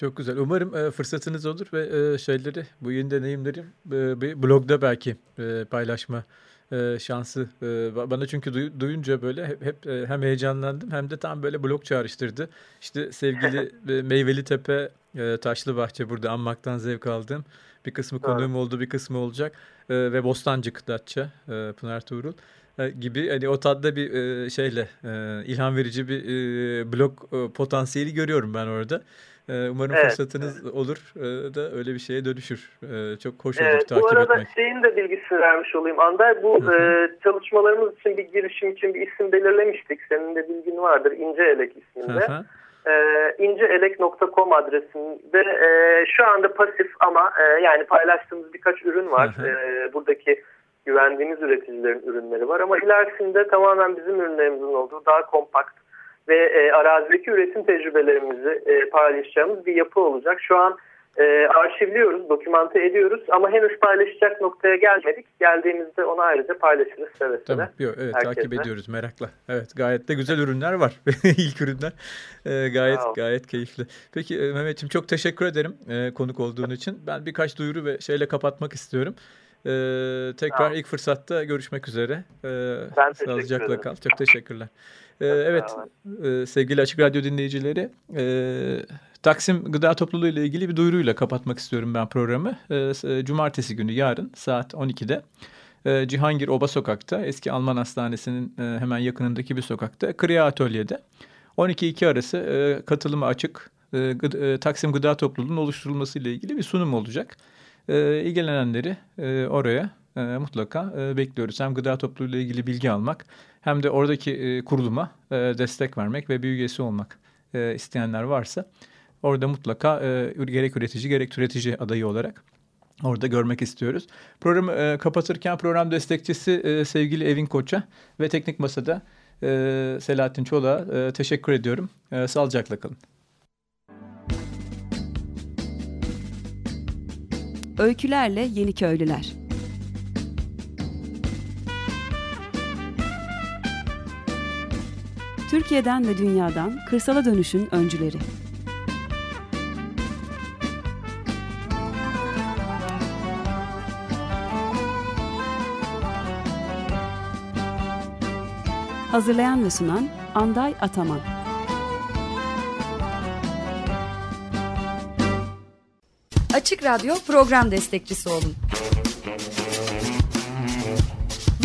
Çok 0.00 0.16
güzel. 0.16 0.38
Umarım 0.38 0.76
e, 0.76 0.90
fırsatınız 0.90 1.46
olur 1.46 1.66
ve 1.72 2.12
e, 2.14 2.18
şeyleri, 2.18 2.66
bu 2.80 2.92
yeni 2.92 3.10
deneyimleri 3.10 3.64
e, 3.92 4.20
bir 4.20 4.42
blogda 4.42 4.82
belki 4.82 5.16
e, 5.38 5.64
paylaşma 5.70 6.24
e, 6.72 6.98
şansı 7.00 7.48
e, 7.62 7.66
bana 8.10 8.26
çünkü 8.26 8.54
duy, 8.54 8.70
duyunca 8.80 9.22
böyle 9.22 9.46
hep, 9.46 9.64
hep 9.64 9.86
e, 9.86 10.06
hem 10.06 10.22
heyecanlandım 10.22 10.90
hem 10.90 11.10
de 11.10 11.16
tam 11.16 11.42
böyle 11.42 11.62
blok 11.62 11.84
çağrıştırdı. 11.84 12.48
İşte 12.80 13.12
sevgili 13.12 13.72
e, 13.98 14.02
Meyveli 14.02 14.44
Tepe 14.44 14.90
e, 15.14 15.36
Taşlı 15.36 15.76
Bahçe 15.76 16.10
burada 16.10 16.30
anmaktan 16.30 16.78
zevk 16.78 17.06
aldım. 17.06 17.44
Bir 17.86 17.90
kısmı 17.90 18.20
konuğum 18.20 18.56
oldu, 18.56 18.80
bir 18.80 18.88
kısmı 18.88 19.18
olacak. 19.18 19.52
E, 19.90 19.94
ve 19.94 20.24
Bostancık 20.24 20.88
Datça 20.88 21.30
e, 21.48 21.72
Pınar 21.72 22.00
Tuğrul 22.00 22.32
e, 22.78 22.90
gibi 22.90 23.28
hani 23.28 23.48
o 23.48 23.60
tadda 23.60 23.96
bir 23.96 24.12
e, 24.12 24.50
şeyle 24.50 24.88
e, 25.04 25.42
ilham 25.46 25.76
verici 25.76 26.08
bir 26.08 26.24
e, 26.24 26.92
blok 26.92 27.28
e, 27.32 27.52
potansiyeli 27.52 28.14
görüyorum 28.14 28.54
ben 28.54 28.66
orada. 28.66 29.02
Ee, 29.48 29.68
umarım 29.70 29.94
evet. 29.94 30.04
fırsatınız 30.04 30.74
olur 30.74 30.98
ee, 31.16 31.54
da 31.54 31.72
öyle 31.78 31.94
bir 31.94 31.98
şeye 31.98 32.24
dönüşür. 32.24 32.70
Ee, 32.82 33.18
çok 33.18 33.44
hoş 33.44 33.60
olur 33.60 33.68
evet, 33.70 33.88
takip 33.88 33.96
etmek. 33.96 34.02
Bu 34.02 34.08
arada 34.08 34.34
etmek. 34.34 34.48
şeyin 34.54 34.82
de 34.82 34.96
bilgisini 34.96 35.40
vermiş 35.40 35.76
olayım. 35.76 36.00
Ander 36.00 36.42
bu 36.42 36.72
e, 36.72 37.08
çalışmalarımız 37.24 37.98
için 37.98 38.16
bir 38.16 38.24
girişim 38.24 38.70
için 38.70 38.94
bir 38.94 39.08
isim 39.08 39.32
belirlemiştik. 39.32 40.00
Senin 40.08 40.34
de 40.34 40.48
bilgin 40.48 40.76
vardır. 40.76 41.12
İnce 41.12 41.42
Elek 41.42 41.72
isminde. 41.76 42.26
e, 42.86 42.94
inceelek.com 43.38 44.52
adresinde 44.52 45.40
e, 45.40 46.04
şu 46.06 46.26
anda 46.26 46.54
pasif 46.54 46.92
ama 47.00 47.32
e, 47.40 47.60
yani 47.62 47.84
paylaştığımız 47.84 48.54
birkaç 48.54 48.84
ürün 48.84 49.10
var. 49.10 49.28
E, 49.44 49.92
buradaki 49.92 50.42
güvendiğimiz 50.86 51.42
üreticilerin 51.42 52.02
ürünleri 52.06 52.48
var 52.48 52.60
ama 52.60 52.78
ilerisinde 52.78 53.48
tamamen 53.48 53.96
bizim 53.96 54.20
ürünlerimizin 54.20 54.74
olduğu 54.74 55.02
daha 55.06 55.26
kompakt 55.26 55.87
ve 56.28 56.36
e, 56.36 56.72
arazideki 56.72 57.30
üretim 57.30 57.64
tecrübelerimizi 57.64 58.62
e, 58.66 58.90
paylaşacağımız 58.90 59.66
bir 59.66 59.74
yapı 59.74 60.00
olacak. 60.00 60.40
Şu 60.40 60.56
an 60.56 60.78
e, 61.16 61.46
arşivliyoruz, 61.46 62.28
dokümante 62.28 62.84
ediyoruz 62.84 63.20
ama 63.28 63.50
henüz 63.50 63.78
paylaşacak 63.80 64.40
noktaya 64.40 64.76
gelmedik. 64.76 65.26
Geldiğimizde 65.40 66.04
onu 66.04 66.20
ayrıca 66.20 66.58
paylaşırız 66.58 67.08
seve 67.18 67.44
Tamam, 67.44 67.68
yok, 67.78 67.94
evet 67.98 68.14
herkesle. 68.14 68.34
takip 68.34 68.60
ediyoruz 68.60 68.88
merakla. 68.88 69.30
Evet 69.48 69.72
gayet 69.76 70.08
de 70.08 70.14
güzel 70.14 70.38
ürünler 70.38 70.72
var. 70.72 70.92
İlk 71.24 71.60
ürünler 71.60 71.92
e, 72.46 72.68
gayet 72.68 73.00
gayet 73.14 73.46
keyifli. 73.46 73.84
Peki 74.14 74.40
e, 74.40 74.52
Mehmetciğim 74.52 74.88
çok 74.88 75.08
teşekkür 75.08 75.46
ederim 75.46 75.76
e, 75.90 76.14
konuk 76.14 76.40
olduğun 76.40 76.70
için. 76.70 76.98
Ben 77.06 77.26
birkaç 77.26 77.58
duyuru 77.58 77.84
ve 77.84 77.98
şeyle 78.00 78.28
kapatmak 78.28 78.72
istiyorum. 78.72 79.14
Ee, 79.66 80.32
tekrar 80.36 80.56
tamam. 80.56 80.74
ilk 80.74 80.86
fırsatta 80.86 81.44
görüşmek 81.44 81.88
üzere. 81.88 82.24
Ee, 82.44 82.76
ben 82.96 83.12
Sağlıcakla 83.12 83.80
kal. 83.80 83.96
Çok 83.96 84.18
teşekkürler. 84.18 84.68
Ee, 85.20 85.26
evet 85.26 85.76
e, 86.24 86.46
sevgili 86.46 86.80
Açık 86.80 87.00
Radyo 87.00 87.22
dinleyicileri 87.22 87.90
e, 88.16 88.86
Taksim 89.22 89.64
Gıda 89.64 89.94
Topluluğu 89.94 90.28
ile 90.28 90.44
ilgili 90.44 90.68
bir 90.68 90.76
duyuruyla 90.76 91.14
kapatmak 91.14 91.58
istiyorum 91.58 91.94
ben 91.94 92.08
programı. 92.08 92.58
E, 92.70 93.24
cumartesi 93.24 93.76
günü 93.76 93.92
yarın 93.92 94.32
saat 94.34 94.74
12'de 94.74 95.22
e, 95.84 96.08
Cihangir 96.08 96.48
Oba 96.48 96.68
Sokak'ta 96.68 97.26
eski 97.26 97.52
Alman 97.52 97.76
Hastanesi'nin 97.76 98.54
e, 98.58 98.62
hemen 98.62 98.98
yakınındaki 98.98 99.56
bir 99.56 99.62
sokakta 99.62 100.16
Kriya 100.16 100.46
Atölye'de 100.46 101.02
12-2 101.58 102.06
arası 102.06 102.36
e, 102.36 102.84
katılıma 102.86 103.26
açık 103.26 103.70
e, 103.92 104.12
gıd, 104.12 104.32
e, 104.32 104.60
Taksim 104.60 104.92
Gıda 104.92 105.16
Topluluğu'nun 105.16 105.56
oluşturulması 105.56 106.18
ile 106.18 106.32
ilgili 106.32 106.56
bir 106.56 106.62
sunum 106.62 106.94
olacak. 106.94 107.36
E, 107.88 108.22
ilgilenenleri 108.22 108.96
e, 109.18 109.46
oraya 109.46 109.90
e, 110.18 110.38
mutlaka 110.38 110.92
e, 110.98 111.16
bekliyoruz. 111.16 111.60
Hem 111.60 111.74
gıda 111.74 111.98
topluluğu 111.98 112.30
ile 112.30 112.42
ilgili 112.42 112.66
bilgi 112.66 112.90
almak 112.90 113.26
hem 113.60 113.82
de 113.82 113.90
oradaki 113.90 114.32
e, 114.32 114.64
kuruluma 114.64 115.10
e, 115.30 115.34
destek 115.34 115.98
vermek 115.98 116.30
ve 116.30 116.42
bir 116.42 116.48
üyesi 116.48 116.82
olmak 116.82 117.18
e, 117.54 117.74
isteyenler 117.74 118.22
varsa 118.22 118.70
orada 119.22 119.48
mutlaka 119.48 120.00
e, 120.00 120.34
gerek 120.44 120.76
üretici 120.76 121.08
gerek 121.08 121.30
türetici 121.30 121.76
adayı 121.78 122.06
olarak 122.06 122.44
orada 123.04 123.26
görmek 123.26 123.62
istiyoruz. 123.62 124.06
Programı 124.40 124.72
e, 124.72 124.98
kapatırken 124.98 125.58
program 125.58 125.90
destekçisi 125.90 126.52
e, 126.52 126.84
sevgili 126.84 127.24
Evin 127.24 127.46
Koç'a 127.46 127.82
ve 128.20 128.28
teknik 128.28 128.58
masada 128.58 129.02
e, 129.42 129.98
Selahattin 130.00 130.44
Çolak'a 130.44 130.98
e, 130.98 131.12
teşekkür 131.12 131.52
ediyorum. 131.52 131.90
E, 132.12 132.28
sağlıcakla 132.28 132.76
kalın. 132.76 132.96
Öykülerle 137.78 138.40
Yeni 138.40 138.72
Köylüler 138.72 139.47
Türkiye'den 145.58 146.08
ve 146.08 146.18
dünyadan 146.18 146.78
kırsala 146.88 147.24
dönüşün 147.24 147.74
öncüleri. 147.74 148.18
Hazırlayan 159.10 159.64
ve 159.64 159.70
sunan 159.70 160.08
Anday 160.34 160.74
Ataman. 160.80 161.20
Açık 166.54 166.84
Radyo 166.84 167.14
program 167.26 167.70
destekçisi 167.70 168.28
olun 168.28 168.54